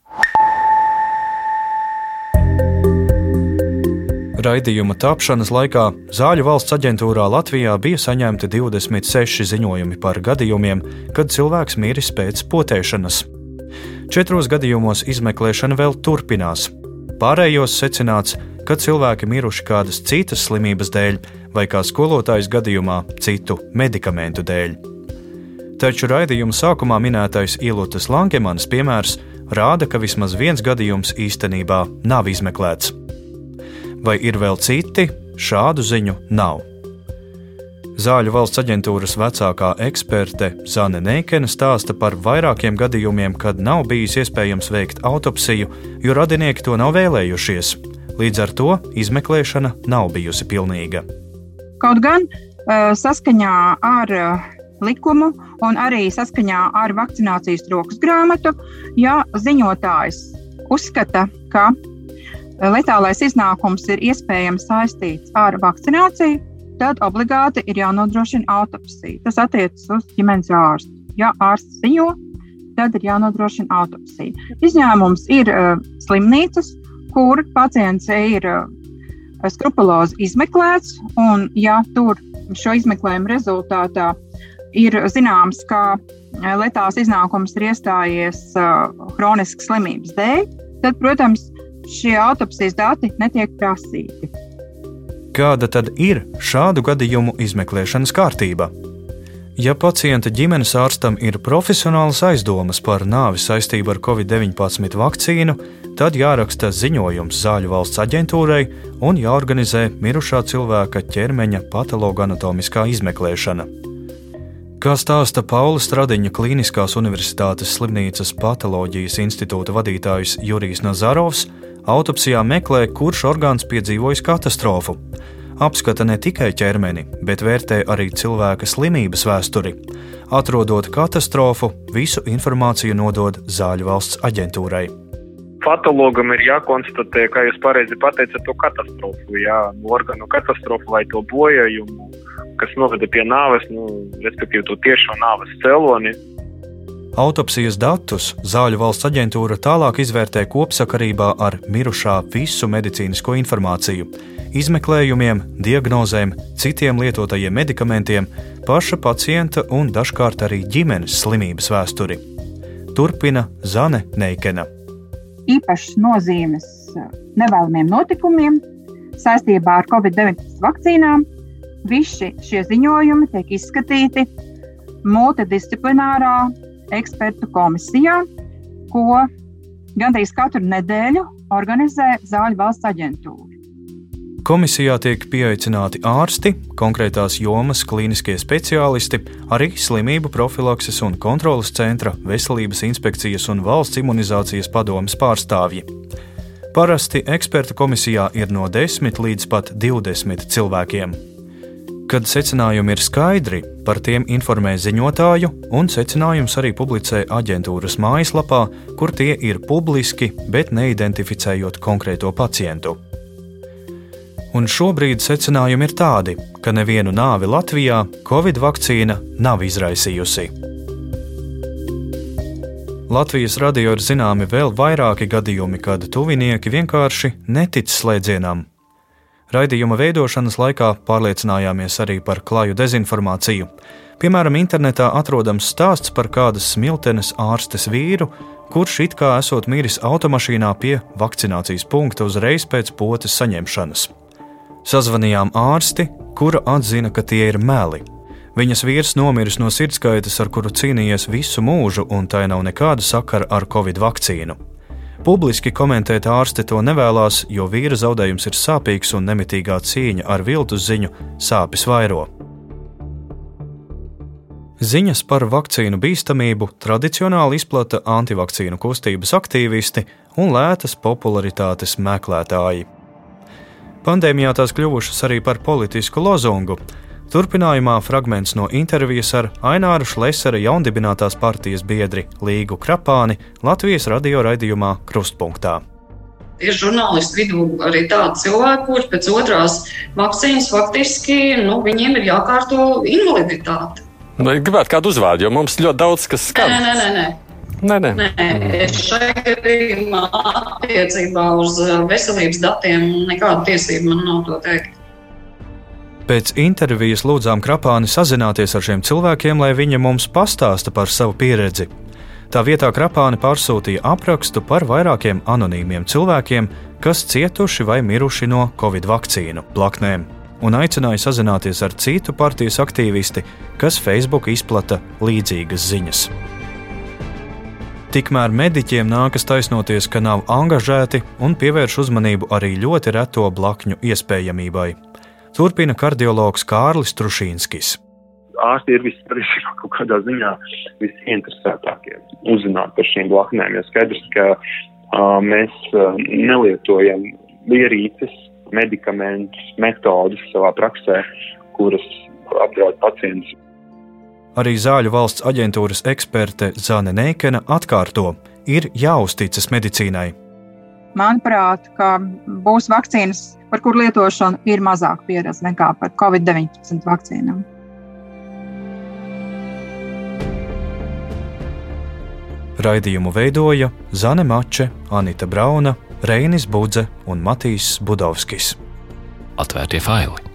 Raidījuma 4.39 4.95
tapšanas 4.95 5.49
laikā 5.51 5.89
Zāļu 6.15 6.45
valsts 6.47 6.71
aģentūrā 6.71 7.25
Latvijā 7.27 7.73
bija 7.81 7.97
saņemti 7.99 8.47
26 8.53 9.43
ziņojumi 9.49 9.97
par 9.99 10.21
gadījumiem, 10.23 10.83
kad 11.15 11.33
cilvēks 11.33 11.75
miris 11.81 12.11
pēc 12.15 12.45
potēšanas. 12.51 13.25
Četros 14.09 14.47
gadījumos 14.51 15.03
izmeklēšana 15.11 15.75
vēl 15.81 15.97
turpinās. 16.05 16.69
Pārējos 17.19 17.75
secināts, 17.81 18.37
ka 18.63 18.77
cilvēki 18.79 19.27
miruši 19.27 19.65
kādas 19.67 19.99
citas 20.07 20.45
slimības 20.47 20.93
dēļ, 20.95 21.19
vai 21.51 21.65
kā 21.67 21.83
skolotājas 21.83 22.47
gadījumā, 22.53 23.01
citu 23.19 23.59
medikamentu 23.75 24.45
dēļ. 24.47 24.79
Taču 25.83 26.07
raidījuma 26.11 26.55
sākumā 26.55 27.01
minētais 27.03 27.57
Ilūtas 27.59 28.07
Lankemanas 28.07 28.71
piemērs 28.71 29.17
rāda, 29.51 29.89
ka 29.89 29.99
vismaz 29.99 30.39
viens 30.39 30.63
gadījums 30.63 31.11
īstenībā 31.19 31.83
nav 32.07 32.31
izmeklēts. 32.31 32.95
Vai 34.03 34.15
ir 34.23 34.37
vēl 34.39 34.55
citi? 34.63 35.09
Šādu 35.39 35.83
ziņu 35.83 36.15
nav. 36.35 36.61
Zāļu 37.99 38.31
valsts 38.31 38.61
aģentūras 38.61 39.17
vecākā 39.19 39.73
eksperte 39.83 40.53
Zane 40.71 41.01
Neikena 41.03 41.49
stāsta 41.51 41.91
par 41.91 42.15
vairākiem 42.15 42.77
gadījumiem, 42.79 43.35
kad 43.35 43.59
nav 43.59 43.89
bijis 43.91 44.15
iespējams 44.21 44.71
veikt 44.71 45.01
autopsiju, 45.07 45.67
jo 45.99 46.15
radinieki 46.15 46.63
to 46.63 46.77
nav 46.79 46.93
vēlējušies. 46.95 47.73
Līdz 48.19 48.43
ar 48.45 48.53
to 48.55 48.69
izmeklēšana 48.99 49.73
nav 49.91 50.13
bijusi 50.15 50.47
pilnīga. 50.47 51.03
Kaut 51.83 51.99
gan 52.03 52.23
saskaņā 52.95 53.57
ar 53.83 54.15
likumu 54.83 55.33
un 55.67 55.79
arī 55.79 56.05
saskaņā 56.07 56.69
ar 56.79 56.95
vakcinācijas 56.95 57.67
rokas 57.71 57.99
grāmatu, 57.99 58.55
ja 58.95 59.21
ziņotājs 59.35 60.23
uzskata, 60.71 61.27
ka 61.51 61.67
letālais 62.59 63.21
iznākums 63.23 63.87
ir 63.89 64.01
iespējams 64.03 64.67
saistīts 64.67 65.31
ar 65.39 65.57
vakcināciju, 65.61 66.39
tad 66.79 66.99
obligāti 67.03 67.63
ir 67.67 67.79
jānodrošina 67.79 68.47
autopsija. 68.51 69.19
Tas 69.25 69.39
attiecas 69.39 69.87
uz 69.91 70.07
ģimenes 70.15 70.51
ārstu. 70.51 70.91
Ja 71.19 71.33
ārsts 71.43 71.79
ziņo, 71.83 72.13
tad 72.79 72.95
ir 72.95 73.07
jānodrošina 73.09 73.81
autopsija. 73.81 74.35
Izņēmums 74.63 75.27
ir 75.31 75.51
uh, 75.51 75.75
slimnīcas, 76.05 76.71
kur 77.15 77.41
pacients 77.55 78.07
ir 78.13 78.45
uh, 78.47 78.67
skrupulozi 79.47 80.15
izmeklēts, 80.23 80.97
un 81.19 81.49
ja 81.59 81.81
tur 81.95 82.19
šo 82.55 82.75
izmeklējumu 82.79 83.31
rezultātā 83.31 84.13
ir 84.77 84.95
zināms, 85.11 85.61
ka 85.69 85.97
letāls 86.59 86.99
iznākums 87.01 87.55
ir 87.57 87.69
iestājies 87.71 88.41
uh, 88.59 88.89
chroniskas 89.17 89.67
slimības 89.67 90.15
dēļ, 90.17 90.45
tad, 90.83 90.99
protams, 91.01 91.49
šie 91.89 92.15
autopsijas 92.19 92.77
dati 92.77 93.11
netiek 93.19 93.57
prasīti. 93.59 94.29
Kāda 95.35 95.69
tad 95.71 95.91
ir 96.01 96.23
šādu 96.43 96.83
gadījumu 96.85 97.37
izmeklēšanas 97.39 98.13
kārtība? 98.15 98.69
Ja 99.59 99.73
pacienta 99.75 100.31
ģimenes 100.31 100.71
ārstam 100.79 101.17
ir 101.19 101.35
profesionāls 101.43 102.21
aizdomas 102.23 102.79
par 102.79 103.03
nāvi 103.03 103.41
saistību 103.43 103.91
ar 103.91 103.99
covid-19 104.05 104.95
vakcīnu, 105.01 105.55
tad 105.99 106.15
jāraksta 106.15 106.69
ziņojums 106.71 107.41
Zāļu 107.43 107.73
valsts 107.73 107.99
aģentūrai 107.99 108.61
un 109.03 109.19
jāorganizē 109.19 109.89
mirušā 109.99 110.45
cilvēka 110.47 111.03
ķermeņa 111.11 111.65
patologanatomiskā 111.73 112.85
izmeklēšana. 112.93 113.67
Kā 114.79 114.93
stāsta 114.95 115.43
Paula 115.43 115.81
Stradiņa 115.83 116.31
Kliniskās 116.31 116.95
Universitātes 116.95 117.73
slimnīcas 117.75 118.31
patoloģijas 118.39 119.19
institūta 119.25 119.75
vadītājs 119.75 120.37
Jurijs 120.39 120.85
Nazarovs, 120.87 121.49
Autopsijā 121.87 122.41
meklē, 122.43 122.87
kurš 122.91 123.23
orgāns 123.29 123.63
piedzīvojis 123.69 124.21
katastrofu. 124.25 124.97
Apskata 125.63 126.05
ne 126.07 126.17
tikai 126.19 126.49
ķermeni, 126.55 127.05
bet 127.23 127.43
vērtē 127.43 127.81
arī 127.91 128.09
cilvēka 128.15 128.67
slimības 128.67 129.25
vēsturi. 129.27 129.73
Atrodot 130.35 130.87
katastrofu, 130.91 131.71
visu 131.95 132.23
informāciju 132.27 132.95
nodod 132.95 133.41
Zāļu 133.47 133.87
valsts 133.89 134.19
aģentūrai. 134.23 134.87
Patologam 135.63 136.31
ir 136.35 136.43
jākonstatē, 136.47 137.27
kā 137.33 137.43
jūs 137.47 137.59
pareizi 137.63 137.95
pateicat, 137.99 138.43
to 138.47 138.55
katastrofu, 138.63 139.39
jā, 139.39 139.57
organu 139.83 140.27
katastrofu 140.31 140.95
vai 140.95 141.03
to 141.11 141.23
bojājumu, 141.31 142.07
kas 142.61 142.71
noveda 142.79 143.07
pie 143.11 143.25
nāves, 143.27 143.67
nu, 143.71 143.87
respektīvi 144.23 144.63
to 144.69 144.79
tiešo 144.85 145.19
nāves 145.19 145.51
cēloni. 145.63 146.15
Autopsijas 147.17 147.77
datus 147.79 148.33
Zāļu 148.45 148.77
valsts 148.79 149.07
aģentūra 149.09 149.57
tālāk 149.57 149.97
izvērtē 150.03 150.43
kopsakarībā 150.51 151.31
ar 151.41 151.57
mirušā 151.71 152.19
visu 152.33 152.69
medicīnisko 152.69 153.33
informāciju, 153.39 154.05
izmeklējumiem, 154.53 155.41
diagnozēm, 155.65 156.35
citiem 156.59 157.01
lietotajiem 157.01 157.55
medikamentiem, 157.55 158.27
paša 158.67 158.99
pacienta 159.01 159.65
un 159.73 159.89
dažkārt 159.95 160.45
arī 160.45 160.61
ģimenes 160.69 161.17
slimības 161.23 161.71
vēsturi. 161.73 162.19
Turpina 162.95 163.47
Zane 163.63 164.03
Neikena. 164.17 164.67
Īpašas 165.49 165.97
nozīmes 165.97 166.67
nevēlamiem 167.39 167.89
notikumiem 167.89 168.61
saistībā 169.17 169.81
ar 169.81 169.89
Covid-19 169.89 170.61
vakcīnām. 170.61 171.25
Visi 171.89 172.33
šie 172.45 172.61
ziņojumi 172.69 173.31
tiek 173.33 173.53
izskatīti 173.57 174.27
multidisciplinārā 175.07 176.35
ekspertu 176.95 177.49
komisijā, 177.53 178.21
ko 178.93 179.25
gandrīz 179.99 180.33
katru 180.35 180.63
nedēļu 180.65 181.25
organizē 181.53 182.17
Zāļu 182.25 182.59
valsts 182.59 182.89
aģentūra. 182.89 183.49
Komisijā 184.49 184.95
tiek 185.03 185.25
pieaicināti 185.29 185.99
ārsti, 186.07 186.53
konkrētās 186.79 187.35
jomas 187.37 187.83
klīniskie 187.85 188.33
speciālisti, 188.39 189.19
arī 189.53 189.67
slimību 189.77 190.31
profilakses 190.33 191.01
un 191.05 191.17
kontrolas 191.21 191.69
centra, 191.75 192.15
veselības 192.25 192.81
inspekcijas 192.87 193.49
un 193.53 193.61
valsts 193.65 193.99
imunizācijas 194.01 194.71
padomas 194.73 195.17
pārstāvji. 195.19 195.83
Parasti 196.73 197.21
ekspertu 197.27 197.75
komisijā 197.77 198.29
ir 198.37 198.49
no 198.55 198.65
10 198.71 199.21
līdz 199.21 199.49
pat 199.51 199.73
20 199.75 200.47
cilvēkiem. 200.53 201.13
Kad 202.09 202.25
secinājumi 202.25 202.95
ir 202.95 203.01
skaidri, 203.05 203.59
par 203.85 203.99
tiem 204.01 204.23
informē 204.33 204.73
ziņotāju, 204.81 205.51
un 205.77 205.91
secinājums 205.93 206.57
arī 206.57 206.73
publicē 206.77 207.27
aģentūras 207.29 207.99
mājaslapā, 208.01 208.63
kur 208.97 209.13
tie 209.13 209.35
ir 209.37 209.61
publiski, 209.69 210.31
bet 210.49 210.73
neidentificējot 210.73 211.77
konkrēto 211.85 212.33
pacientu 212.33 212.97
un 214.57 214.67
šobrīd 214.69 215.21
secinājumi 215.21 215.87
ir 215.87 215.93
tādi, 215.97 216.35
ka 216.63 216.73
nevienu 216.73 217.13
nāvi 217.13 217.49
Latvijā 217.49 218.01
Covid 218.27 218.59
vakcīna 218.61 219.19
nav 219.41 219.63
izraisījusi. 219.65 220.49
Latvijas 223.09 223.57
radio 223.61 223.95
ir 223.95 224.03
zināmi 224.05 224.45
vēl 224.49 224.73
vairāki 224.77 225.25
gadījumi, 225.29 225.79
kad 225.81 226.05
tuvinieki 226.13 226.73
vienkārši 226.75 227.33
netic 227.49 227.89
slēdzienam. 227.89 228.67
Raidījuma 229.49 229.95
veidošanas 229.97 230.59
laikā 230.61 230.91
pārliecinājāmies 231.09 231.95
arī 232.03 232.19
par 232.21 232.43
klaju 232.45 232.75
dezinformāciju. 232.77 233.65
Piemēram, 234.21 234.59
internetā 234.59 235.07
atrodams 235.17 235.71
stāsts 235.73 236.13
par 236.13 236.29
kādas 236.29 236.67
smiltenes 236.75 237.31
ārstes 237.41 237.87
vīru, 237.89 238.27
kurš 238.69 238.99
it 239.07 239.17
kā 239.17 239.31
esot 239.41 239.65
miris 239.65 239.97
automašīnā 240.05 240.69
pie 240.77 240.99
vakcinācijas 241.17 241.87
punkta 241.89 242.29
uzreiz 242.29 242.67
pēc 242.69 242.93
potes 242.99 243.39
saņemšanas. 243.41 244.05
Sazvanījām 244.85 245.55
ārsti, 245.57 246.05
kura 246.37 246.61
atzina, 246.69 247.09
ka 247.09 247.25
tie 247.25 247.47
ir 247.49 247.57
meli. 247.57 248.03
Viņas 248.59 248.85
vīrs 248.85 249.15
nomiris 249.17 249.57
no 249.57 249.73
sirdskaitas, 249.73 250.37
ar 250.43 250.53
kuru 250.53 250.69
cīnījies 250.69 251.25
visu 251.31 251.65
mūžu, 251.65 252.05
un 252.05 252.29
tai 252.29 252.45
nav 252.51 252.61
nekāda 252.69 253.01
sakara 253.01 253.49
ar 253.49 253.65
covid 253.65 253.97
vakcīnu. 253.97 254.61
Publiski 255.19 255.73
komentēt 255.75 256.29
ārste 256.31 256.63
to 256.63 256.79
nevēlas, 256.79 257.41
jo 257.51 257.65
vīra 257.67 257.97
zaudējums 257.99 258.47
ir 258.47 258.55
sāpīgs 258.55 259.11
un 259.17 259.25
nemitīgā 259.27 259.75
cīņa 259.83 260.23
ar 260.23 260.45
viltus 260.47 260.85
ziņu 260.87 261.09
sāpes 261.43 261.83
vairo. 261.89 262.21
Ziņas 264.79 265.25
par 265.27 265.43
vakcīnu 265.51 265.99
bīstamību 265.99 266.69
tradicionāli 266.79 267.59
izplata 267.59 267.99
antivakcīnu 268.07 268.79
kustības 268.79 269.35
aktīvisti 269.35 270.05
un 270.39 270.53
lētas 270.55 270.95
popularitātes 271.03 271.97
meklētāji. 271.99 272.87
Pandēmijā 274.07 274.53
tās 274.55 274.71
kļuvušas 274.71 275.19
arī 275.27 275.41
par 275.43 275.59
politisku 275.65 276.23
lozungu. 276.23 276.79
Turpinājumā 277.29 277.99
fragments 278.01 278.55
no 278.57 278.63
intervijas 278.73 279.29
ar 279.37 279.51
Aināru 279.61 280.07
Šlesera 280.09 280.57
jaundibinātās 280.57 281.35
partijas 281.37 281.83
biedri 281.85 282.23
Līgu 282.41 282.73
Krapāni 282.81 283.35
Latvijas 283.61 284.07
radio 284.09 284.41
raidījumā 284.47 284.95
Krustpunktā. 285.05 285.75
Ir 286.57 286.73
žurnālistu 286.73 287.37
vidū 287.37 287.67
arī 287.85 288.07
tādi 288.09 288.41
cilvēki, 288.41 288.87
kuriem 288.87 289.13
pēc 289.13 289.29
otrās 289.29 289.77
vakcīnas 290.17 290.71
faktiski 290.73 291.37
nu, 291.61 291.77
viņiem 291.85 292.17
ir 292.17 292.27
jākārto 292.31 293.03
invaliditāte. 293.05 294.07
Gribētu 294.41 294.97
kādu 294.97 295.13
uzvārdu, 295.13 295.45
jo 295.45 295.53
mums 295.53 295.77
ļoti 295.77 296.01
daudz 296.01 296.25
kas 296.33 296.49
skan. 296.49 296.73
Nē, 296.73 296.81
nē, 296.81 296.95
nē. 296.97 297.09
nē. 297.13 297.27
Nē, 297.79 297.99
nē. 298.09 298.13
nē 298.17 298.87
šai 298.89 299.35
gadījumā 299.45 300.25
attiecībā 300.33 301.51
uz 301.61 301.77
veselības 302.09 302.65
datiem 302.65 303.11
nekāda 303.29 303.67
tiesība 303.69 304.15
man 304.15 304.25
nav 304.25 304.47
to 304.49 304.65
teikt. 304.65 304.95
Pēc 306.29 306.51
intervijas 306.61 307.23
lūdzām 307.25 307.57
Krapāni 307.57 308.05
sazināties 308.05 308.75
ar 308.77 308.83
šiem 308.85 309.01
cilvēkiem, 309.01 309.63
lai 309.63 309.71
viņi 309.73 309.97
mums 309.97 310.27
pastāsta 310.29 310.91
par 310.93 311.09
savu 311.09 311.33
pieredzi. 311.33 311.87
Tā 312.53 312.61
vietā 312.67 312.91
Krapāni 312.93 313.39
pārsūtīja 313.41 314.03
aprakstu 314.05 314.61
par 314.61 314.85
vairākiem 314.85 315.41
anonīmiem 315.49 316.05
cilvēkiem, 316.05 316.67
kas 317.01 317.23
cietuši 317.33 317.87
vai 317.89 317.97
miruši 318.05 318.45
no 318.45 318.67
covid 318.77 319.09
vakcīnu 319.09 319.65
blaknēm, 319.73 320.27
un 320.61 320.77
aicināja 320.77 321.23
sazināties 321.25 321.81
ar 321.81 321.97
citu 321.97 322.37
partijas 322.37 322.77
aktīvisti, 322.85 323.41
kas 323.81 323.97
Facebook 323.97 324.53
izplata 324.53 325.01
līdzīgas 325.25 325.89
ziņas. 325.95 326.23
Tikmēr 328.13 328.53
mediķiem 328.53 329.09
nākas 329.09 329.49
taisnoties, 329.49 330.05
ka 330.05 330.21
nav 330.21 330.45
angažēti 330.45 331.25
un 331.41 331.57
pievērš 331.57 332.01
uzmanību 332.05 332.53
arī 332.53 332.75
ļoti 332.85 333.17
reto 333.17 333.49
blakņu 333.49 334.03
iespējamībai. 334.05 335.08
Turpina 335.57 335.95
kardiologs 335.97 336.65
Kārlis 336.67 337.15
Trušīnskis. 337.17 337.97
Ārsti 338.59 338.97
ir 338.97 339.05
vispārīgāk 339.05 339.77
kaut 339.81 339.93
kādā 339.95 340.19
ziņā 340.25 340.51
visinteresētākie 340.99 342.17
uzzināt 342.53 342.95
par 342.97 343.07
šīm 343.13 343.31
blaknēm. 343.31 343.77
Jo 343.77 343.83
skaidrs, 343.87 344.25
ka 344.35 344.49
uh, 344.55 345.39
mēs 345.43 345.75
uh, 345.93 346.19
nelietojam 346.27 347.23
ierīces, 347.71 348.35
medikamentus, 348.75 349.71
metodus 349.81 350.43
savā 350.51 350.73
praksē, 350.77 351.23
kuras 351.77 352.05
apdraud 352.65 352.99
pacientus. 353.01 353.55
Arī 354.59 354.75
Zāļu 354.81 355.13
valsts 355.13 355.45
aģentūras 355.45 356.03
eksperte 356.09 356.73
Zāne 356.75 357.13
Neikena 357.15 357.61
atkārto, 357.69 358.33
ir 358.67 358.89
jāuzticas 358.97 359.69
medicīnai. 359.71 360.48
Manuprāt, 361.17 361.89
ka 361.97 362.17
būs 362.65 362.89
vakcīnas, 362.91 363.57
par 363.71 363.81
kur 363.85 363.97
lietošanu 363.97 364.61
ir 364.69 364.83
mazāk 364.83 365.25
pieredze 365.27 365.65
nekā 365.65 365.93
par 365.99 366.13
Covid-19 366.21 367.05
vakcīnām. 367.05 367.63
Raidījumu 372.79 373.33
veidoja 373.35 373.89
Zane 374.15 374.45
Mače, 374.47 374.87
Anita 375.11 375.47
Brauna, 375.47 375.97
Reinis 376.23 376.67
Budze 376.67 377.09
un 377.27 377.43
Matīs 377.43 377.97
Budovskis. 377.99 378.75
Atvērtie 379.59 379.99
faili! 379.99 380.48